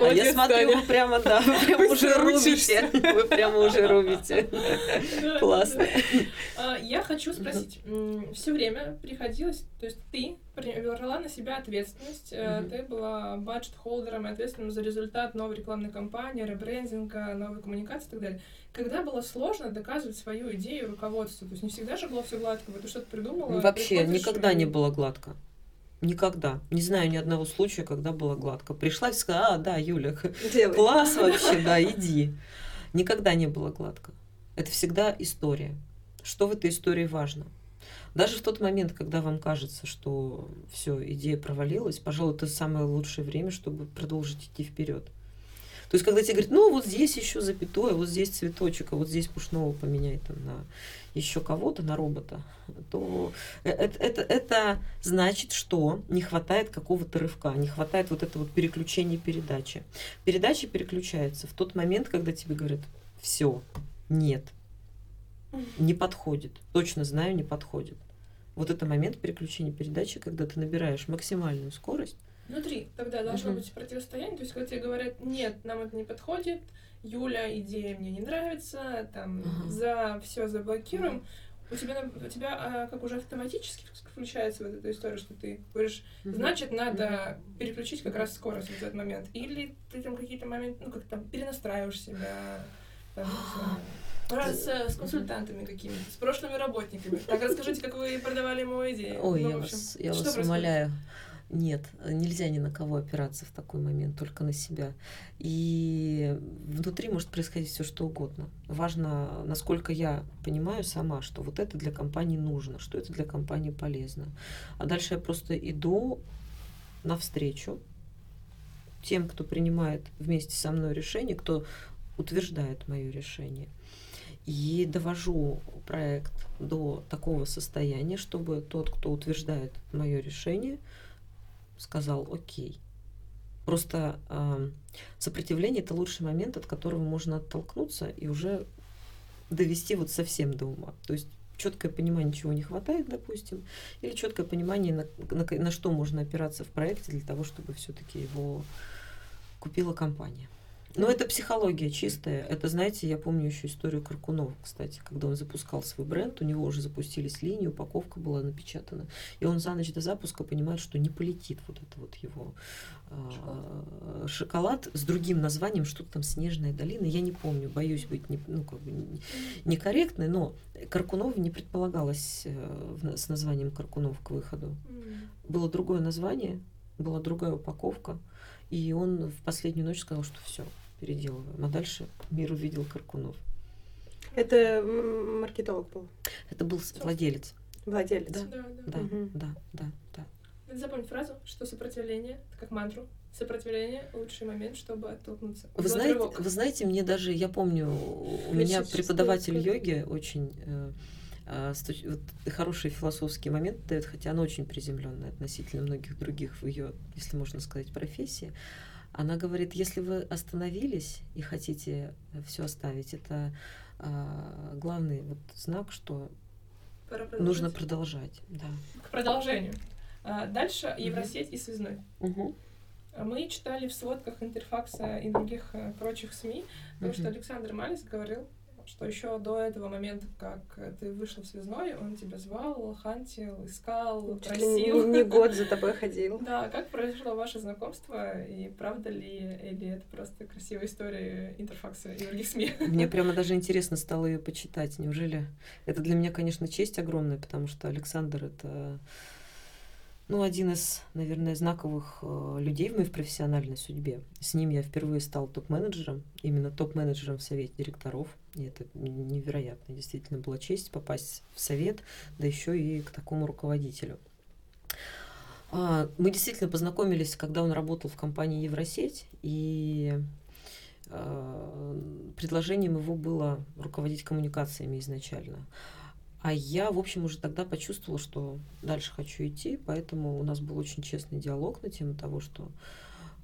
А 0.00 0.12
я 0.12 0.32
смотрю, 0.32 0.76
вы 0.76 0.82
прямо, 0.82 1.18
да, 1.20 1.40
вы 1.46 1.54
прямо 1.66 1.92
уже 1.92 2.14
рубите. 2.14 2.90
Вы 2.92 3.24
прямо 3.24 3.58
уже 3.58 3.86
рубите. 3.86 4.48
Классно. 5.38 5.86
А, 6.56 6.76
Я 6.78 7.02
хочу 7.02 7.32
спросить. 7.32 7.80
Все 8.34 8.52
время 8.52 8.98
приходилось, 9.02 9.64
то 9.80 9.86
есть 9.86 9.98
ты 10.10 10.36
брала 10.54 11.18
на 11.18 11.28
себя 11.28 11.56
ответственность, 11.56 12.32
Мгм. 12.32 12.70
ты 12.70 12.82
была 12.82 13.36
баджет-холдером 13.38 14.26
и 14.26 14.30
ответственным 14.30 14.70
за 14.70 14.82
результат 14.82 15.34
новой 15.34 15.56
рекламной 15.56 15.90
кампании, 15.90 16.44
ребрендинга, 16.44 17.34
новой 17.34 17.62
коммуникации 17.62 18.06
и 18.06 18.10
так 18.10 18.20
далее. 18.20 18.40
Когда 18.72 19.02
было 19.02 19.20
сложно 19.20 19.70
доказывать 19.70 20.16
свою 20.16 20.52
идею 20.54 20.90
руководству? 20.90 21.46
То 21.46 21.52
есть 21.52 21.62
не 21.62 21.68
всегда 21.70 21.96
же 21.96 22.08
было 22.08 22.22
все 22.22 22.38
гладко, 22.38 22.70
вот 22.70 22.82
ты 22.82 22.88
что-то 22.88 23.06
придумала. 23.06 23.60
Вообще 23.60 23.96
приходишь 23.98 24.20
никогда 24.20 24.54
не 24.54 24.64
было 24.66 24.90
гладко. 24.90 25.36
Никогда. 26.00 26.58
Не 26.70 26.82
знаю 26.82 27.08
ни 27.10 27.16
одного 27.16 27.44
случая, 27.44 27.84
когда 27.84 28.10
было 28.12 28.34
гладко. 28.34 28.74
Пришла 28.74 29.10
и 29.10 29.12
сказала, 29.12 29.54
а, 29.54 29.58
да, 29.58 29.76
Юля, 29.76 30.16
Делай. 30.52 30.74
Класс 30.74 31.16
вообще, 31.16 31.60
да, 31.62 31.80
иди. 31.82 32.34
Никогда 32.92 33.34
не 33.34 33.46
было 33.46 33.70
гладко. 33.70 34.10
Это 34.56 34.70
всегда 34.70 35.14
история. 35.18 35.74
Что 36.22 36.48
в 36.48 36.52
этой 36.52 36.70
истории 36.70 37.06
важно? 37.06 37.46
Даже 38.14 38.36
в 38.36 38.42
тот 38.42 38.60
момент, 38.60 38.92
когда 38.92 39.22
вам 39.22 39.38
кажется, 39.38 39.86
что 39.86 40.50
все, 40.70 41.02
идея 41.12 41.36
провалилась, 41.36 41.98
пожалуй, 41.98 42.34
это 42.34 42.46
самое 42.46 42.84
лучшее 42.84 43.24
время, 43.24 43.50
чтобы 43.50 43.86
продолжить 43.86 44.44
идти 44.44 44.64
вперед. 44.64 45.04
То 45.92 45.96
есть, 45.96 46.06
когда 46.06 46.22
тебе 46.22 46.32
говорят, 46.34 46.50
ну 46.50 46.70
вот 46.70 46.86
здесь 46.86 47.18
еще 47.18 47.42
запятое, 47.42 47.92
вот 47.92 48.08
здесь 48.08 48.30
цветочек, 48.30 48.94
а 48.94 48.96
вот 48.96 49.08
здесь 49.08 49.28
пушного 49.28 49.74
поменяй 49.74 50.20
там 50.26 50.36
на 50.46 50.64
еще 51.12 51.40
кого-то, 51.40 51.82
на 51.82 51.96
робота, 51.96 52.40
то 52.90 53.32
э- 53.64 53.70
это, 53.70 53.98
это, 54.02 54.22
это 54.22 54.78
значит, 55.02 55.52
что 55.52 56.00
не 56.08 56.22
хватает 56.22 56.70
какого-то 56.70 57.18
рывка, 57.18 57.52
не 57.52 57.66
хватает 57.66 58.08
вот 58.08 58.22
этого 58.22 58.44
вот 58.44 58.52
переключения 58.52 59.18
передачи. 59.18 59.82
Передача 60.24 60.66
переключается 60.66 61.46
в 61.46 61.52
тот 61.52 61.74
момент, 61.74 62.08
когда 62.08 62.32
тебе 62.32 62.54
говорят, 62.54 62.80
все, 63.20 63.60
нет, 64.08 64.46
не 65.76 65.94
подходит, 65.94 66.52
точно 66.72 67.04
знаю, 67.04 67.34
не 67.34 67.42
подходит. 67.42 67.96
Вот 68.54 68.70
это 68.70 68.84
момент 68.86 69.18
переключения 69.18 69.72
передачи, 69.72 70.20
когда 70.20 70.46
ты 70.46 70.60
набираешь 70.60 71.08
максимальную 71.08 71.70
скорость. 71.70 72.16
Внутри 72.48 72.88
тогда 72.96 73.22
должно 73.22 73.50
Мгм. 73.50 73.60
быть 73.60 73.72
противостояние. 73.72 74.36
То 74.36 74.42
есть, 74.42 74.52
когда 74.52 74.66
тебе 74.66 74.80
говорят, 74.80 75.20
нет, 75.20 75.64
нам 75.64 75.80
это 75.80 75.96
не 75.96 76.04
подходит, 76.04 76.60
Юля, 77.02 77.58
идея 77.60 77.96
мне 77.98 78.10
не 78.10 78.20
нравится, 78.20 79.08
там, 79.14 79.40
Ага. 79.40 79.70
за 79.70 80.20
все 80.22 80.48
заблокируем. 80.48 81.24
У 81.70 81.76
тебя, 81.76 82.10
у 82.14 82.28
тебя 82.28 82.54
а, 82.54 82.86
как 82.88 83.02
уже 83.02 83.16
автоматически 83.16 83.86
включается 84.12 84.64
вот 84.64 84.74
эта 84.74 84.90
история, 84.90 85.16
что 85.16 85.32
ты 85.32 85.62
говоришь, 85.72 86.04
значит, 86.24 86.70
надо 86.70 87.40
переключить 87.58 88.02
как 88.02 88.14
раз 88.16 88.34
скорость 88.34 88.68
в 88.68 88.76
этот 88.76 88.92
момент. 88.92 89.30
Или 89.32 89.74
ты 89.90 90.02
там 90.02 90.14
какие-то 90.16 90.44
моменты, 90.44 90.84
ну, 90.84 90.90
как 90.92 91.04
там, 91.04 91.24
перенастраиваешь 91.24 91.98
себя, 91.98 92.66
там, 93.14 93.26
пора 94.32 94.52
с, 94.52 94.66
с 94.66 94.96
консультантами 94.96 95.64
какими-то, 95.64 96.10
с 96.10 96.16
прошлыми 96.16 96.54
работниками. 96.54 97.18
Так, 97.18 97.42
расскажите, 97.42 97.80
как 97.80 97.96
вы 97.96 98.18
продавали 98.18 98.60
ему 98.60 98.90
идею. 98.90 99.24
Ой, 99.24 99.42
Ну, 99.42 99.50
я 99.50 99.56
общем, 99.56 99.76
вас, 99.76 99.96
я 99.98 100.12
вас 100.12 100.36
умоляю. 100.36 100.92
Нет, 101.50 101.84
нельзя 102.06 102.48
ни 102.48 102.58
на 102.58 102.70
кого 102.70 102.96
опираться 102.96 103.44
в 103.44 103.50
такой 103.50 103.82
момент, 103.82 104.18
только 104.18 104.42
на 104.42 104.54
себя. 104.54 104.94
И 105.38 106.34
внутри 106.66 107.10
может 107.10 107.28
происходить 107.28 107.68
все 107.68 107.84
что 107.84 108.06
угодно. 108.06 108.48
Важно, 108.68 109.44
насколько 109.44 109.92
я 109.92 110.24
понимаю 110.46 110.82
сама, 110.82 111.20
что 111.20 111.42
вот 111.42 111.58
это 111.58 111.76
для 111.76 111.92
компании 111.92 112.38
нужно, 112.38 112.78
что 112.78 112.96
это 112.96 113.12
для 113.12 113.26
компании 113.26 113.70
полезно. 113.70 114.28
А 114.78 114.86
дальше 114.86 115.12
я 115.14 115.20
просто 115.20 115.54
иду 115.54 116.20
навстречу 117.04 117.80
тем, 119.02 119.28
кто 119.28 119.44
принимает 119.44 120.06
вместе 120.18 120.56
со 120.56 120.72
мной 120.72 120.94
решение, 120.94 121.36
кто 121.36 121.66
утверждает 122.16 122.88
мое 122.88 123.10
решение. 123.10 123.68
И 124.46 124.86
довожу 124.86 125.60
проект 125.86 126.32
до 126.58 127.04
такого 127.08 127.44
состояния, 127.44 128.16
чтобы 128.16 128.60
тот, 128.60 128.90
кто 128.90 129.12
утверждает 129.12 129.72
мое 129.92 130.20
решение, 130.20 130.78
сказал 131.78 132.28
окей. 132.32 132.78
Просто 133.64 134.18
а, 134.28 134.68
сопротивление 135.18 135.82
это 135.82 135.94
лучший 135.94 136.22
момент, 136.22 136.56
от 136.56 136.66
которого 136.66 137.02
можно 137.02 137.36
оттолкнуться 137.36 138.08
и 138.08 138.26
уже 138.26 138.66
довести 139.50 139.94
вот 139.94 140.10
совсем 140.10 140.54
до 140.54 140.66
ума. 140.66 140.94
То 141.06 141.12
есть 141.12 141.28
четкое 141.56 141.92
понимание, 141.92 142.32
чего 142.32 142.52
не 142.52 142.62
хватает, 142.62 143.08
допустим, 143.08 143.64
или 144.00 144.14
четкое 144.14 144.44
понимание, 144.44 144.92
на, 144.92 145.06
на, 145.30 145.44
на 145.44 145.70
что 145.70 145.92
можно 145.92 146.22
опираться 146.22 146.64
в 146.64 146.68
проекте 146.68 147.12
для 147.12 147.20
того, 147.20 147.44
чтобы 147.44 147.72
все-таки 147.74 148.20
его 148.20 148.62
купила 149.60 149.92
компания. 149.92 150.48
Но 150.94 151.08
это 151.08 151.24
психология 151.24 151.90
чистая. 151.90 152.42
Это, 152.42 152.68
знаете, 152.68 153.08
я 153.08 153.16
помню 153.16 153.46
еще 153.46 153.66
историю 153.66 154.02
Каркунова, 154.02 154.54
кстати, 154.62 155.00
когда 155.02 155.28
он 155.28 155.36
запускал 155.36 155.82
свой 155.82 156.06
бренд, 156.06 156.40
у 156.40 156.44
него 156.44 156.64
уже 156.64 156.82
запустились 156.82 157.40
линии, 157.40 157.66
упаковка 157.66 158.20
была 158.20 158.42
напечатана. 158.42 159.06
И 159.40 159.46
он 159.46 159.58
за 159.58 159.74
ночь 159.74 159.92
до 159.92 160.00
запуска 160.00 160.44
понимает, 160.44 160.80
что 160.80 160.98
не 160.98 161.08
полетит 161.08 161.60
вот 161.66 161.78
это 161.78 162.00
вот 162.00 162.14
его 162.16 162.54
а, 163.10 164.26
шоколад 164.26 164.88
с 164.92 165.02
другим 165.04 165.40
названием, 165.40 165.84
что-то 165.84 166.12
там 166.12 166.22
«Снежная 166.22 166.72
долина». 166.72 167.04
Я 167.04 167.22
не 167.22 167.32
помню, 167.32 167.70
боюсь 167.70 168.04
быть 168.04 168.28
не, 168.28 168.38
ну, 168.46 168.62
как 168.62 168.80
бы 168.80 168.90
не- 168.90 169.20
некорректной, 169.64 170.28
но 170.28 170.54
Каркунов 170.90 171.36
не 171.36 171.50
предполагалось 171.50 172.42
э, 172.44 173.14
с 173.16 173.28
названием 173.28 173.70
Каркунов 173.70 174.18
к 174.20 174.30
выходу. 174.30 174.76
Было 175.48 175.70
другое 175.70 176.00
название, 176.00 176.60
была 176.98 177.20
другая 177.20 177.52
упаковка, 177.52 178.18
и 178.70 178.92
он 178.92 179.30
в 179.30 179.42
последнюю 179.42 179.86
ночь 179.86 180.00
сказал, 180.00 180.24
что 180.24 180.38
все, 180.44 180.64
переделываем. 181.06 181.64
А 181.64 181.68
дальше 181.68 182.06
мир 182.30 182.52
увидел 182.52 182.84
Каркунов. 182.84 183.34
Это 184.36 184.82
маркетолог 185.40 185.90
был, 185.90 186.08
Это 186.50 186.64
был 186.64 186.78
с- 186.80 186.94
владелец. 187.02 187.54
владелец. 187.84 188.30
Да. 188.30 188.40
Да, 188.44 188.62
да. 188.62 188.82
Да, 188.86 188.98
Мгм. 189.00 189.30
да, 189.34 189.54
да, 189.72 189.84
да. 190.16 190.24
Надо 190.68 190.78
запомнить 190.80 191.08
фразу, 191.08 191.32
что 191.44 191.66
сопротивление, 191.66 192.38
это 192.50 192.60
как 192.60 192.70
мантру, 192.70 193.06
сопротивление— 193.36 194.04
лучший 194.14 194.46
момент, 194.46 194.76
чтобы 194.76 195.10
оттолкнуться. 195.10 195.66
Вы 195.74 195.88
знаете, 195.88 196.14
рывок. 196.14 196.38
вы 196.40 196.48
знаете, 196.50 196.86
мне 196.86 197.02
даже, 197.02 197.32
я 197.32 197.48
помню, 197.48 197.88
у 197.90 198.54
меня 198.54 198.82
преподаватель 198.84 199.58
йоги 199.58 200.04
очень 200.08 200.54
э, 200.66 200.92
точ- 201.86 202.08
вот 202.08 202.20
хороший 202.54 202.90
философский 202.90 203.50
момент 203.50 203.84
дает, 203.88 204.04
хотя 204.06 204.30
она 204.30 204.42
очень 204.42 204.64
приземленная 204.64 205.30
относительно 205.30 205.82
многих 205.82 206.16
других 206.18 206.62
в 206.62 206.66
ее, 206.66 206.92
если 207.16 207.36
можно 207.36 207.58
сказать, 207.60 207.88
профессии. 207.92 208.52
Она 209.12 209.36
говорит, 209.36 209.74
если 209.74 210.00
вы 210.00 210.22
остановились 210.22 211.20
и 211.34 211.42
хотите 211.42 212.14
все 212.46 212.64
оставить, 212.64 213.12
это 213.14 213.54
а, 213.98 214.72
главный 214.74 215.20
вот 215.20 215.38
знак, 215.54 215.92
что 215.92 216.30
Пора 217.08 217.26
нужно 217.38 217.70
продолжать. 217.70 218.40
Да. 218.48 218.66
К 219.02 219.10
продолжению. 219.10 219.74
А, 220.24 220.46
Дальше 220.46 220.94
Евросеть 220.98 221.52
и 221.52 221.58
связной. 221.58 221.98
А 223.14 223.24
Мы 223.24 223.48
читали 223.48 223.88
в 223.88 223.92
сводках 223.92 224.42
Интерфакса 224.42 225.18
и 225.18 225.30
других 225.30 225.68
э, 225.74 225.92
прочих 225.98 226.32
СМИ, 226.32 226.64
потому 226.94 227.12
что 227.12 227.24
Мгм. 227.24 227.30
Александр 227.32 227.72
Малис 227.74 228.02
говорил, 228.04 228.46
что 228.92 229.06
еще 229.06 229.38
до 229.38 229.58
этого 229.58 229.88
момента, 229.88 230.26
как 230.38 230.60
э, 230.76 230.92
ты 231.00 231.12
вышла 231.12 231.42
в 231.42 231.46
связной, 231.46 231.94
он 231.96 232.14
тебя 232.14 232.38
звал, 232.38 232.94
хантил, 233.02 233.64
искал, 233.64 234.38
Чуть 234.40 234.58
ли 234.58 234.66
не, 234.66 234.90
просил. 234.92 235.08
не 235.08 235.22
год 235.24 235.54
за 235.54 235.64
тобой 235.64 235.94
ходил. 235.94 236.38
Да, 236.40 236.68
как 236.68 236.90
произошло 236.90 237.34
ваше 237.34 237.58
знакомство, 237.58 238.42
и 238.42 238.68
правда 238.68 239.08
ли, 239.08 239.58
или 239.62 239.88
это 239.88 240.04
просто 240.10 240.44
красивая 240.44 240.84
история 240.84 241.54
Интерфакса 241.56 242.12
и 242.12 242.22
других 242.22 242.46
СМИ? 242.46 242.72
Мне 242.80 243.08
прямо 243.08 243.32
даже 243.32 243.54
интересно 243.54 243.96
стало 243.96 244.26
ее 244.26 244.38
почитать. 244.38 244.98
Неужели 244.98 245.46
это 245.86 246.02
для 246.02 246.14
меня, 246.14 246.30
конечно, 246.30 246.68
честь 246.68 246.98
огромная, 246.98 247.38
потому 247.38 247.68
что 247.68 247.88
Александр 247.88 248.44
это 248.44 248.98
ну, 250.32 250.42
один 250.42 250.72
из, 250.72 251.02
наверное, 251.12 251.54
знаковых 251.54 252.20
э, 252.22 252.56
людей 252.58 252.88
в 252.88 252.96
моей 252.96 253.10
профессиональной 253.10 253.76
судьбе. 253.76 254.22
С 254.40 254.54
ним 254.54 254.70
я 254.70 254.80
впервые 254.80 255.20
стал 255.20 255.46
топ-менеджером, 255.46 256.22
именно 256.42 256.70
топ-менеджером 256.70 257.36
в 257.36 257.42
совете 257.42 257.74
директоров. 257.76 258.28
И 258.54 258.64
это 258.64 258.86
невероятно. 258.94 259.94
Действительно 259.94 260.38
была 260.38 260.56
честь 260.56 260.90
попасть 260.90 261.42
в 261.54 261.60
совет, 261.60 261.98
да 262.38 262.46
еще 262.46 262.80
и 262.80 263.02
к 263.02 263.10
такому 263.10 263.46
руководителю. 263.46 264.18
А, 265.70 266.08
Мы 266.16 266.30
действительно 266.30 266.70
познакомились, 266.70 267.36
когда 267.36 267.62
он 267.62 267.70
работал 267.70 268.08
в 268.08 268.16
компании 268.16 268.64
Евросеть, 268.64 269.26
и 269.42 270.18
э, 271.08 272.00
предложением 272.38 272.96
его 272.96 273.16
было 273.16 273.62
руководить 273.76 274.22
коммуникациями 274.22 274.98
изначально. 274.98 275.66
А 276.42 276.52
я, 276.52 276.90
в 276.90 276.98
общем, 276.98 277.24
уже 277.24 277.38
тогда 277.38 277.64
почувствовала, 277.64 278.18
что 278.18 278.58
дальше 278.82 279.12
хочу 279.12 279.46
идти, 279.46 279.76
поэтому 279.76 280.40
у 280.40 280.42
нас 280.42 280.60
был 280.60 280.76
очень 280.76 281.02
честный 281.02 281.38
диалог 281.38 281.82
на 281.82 281.88
тему 281.88 282.14
того, 282.14 282.40
что 282.40 282.70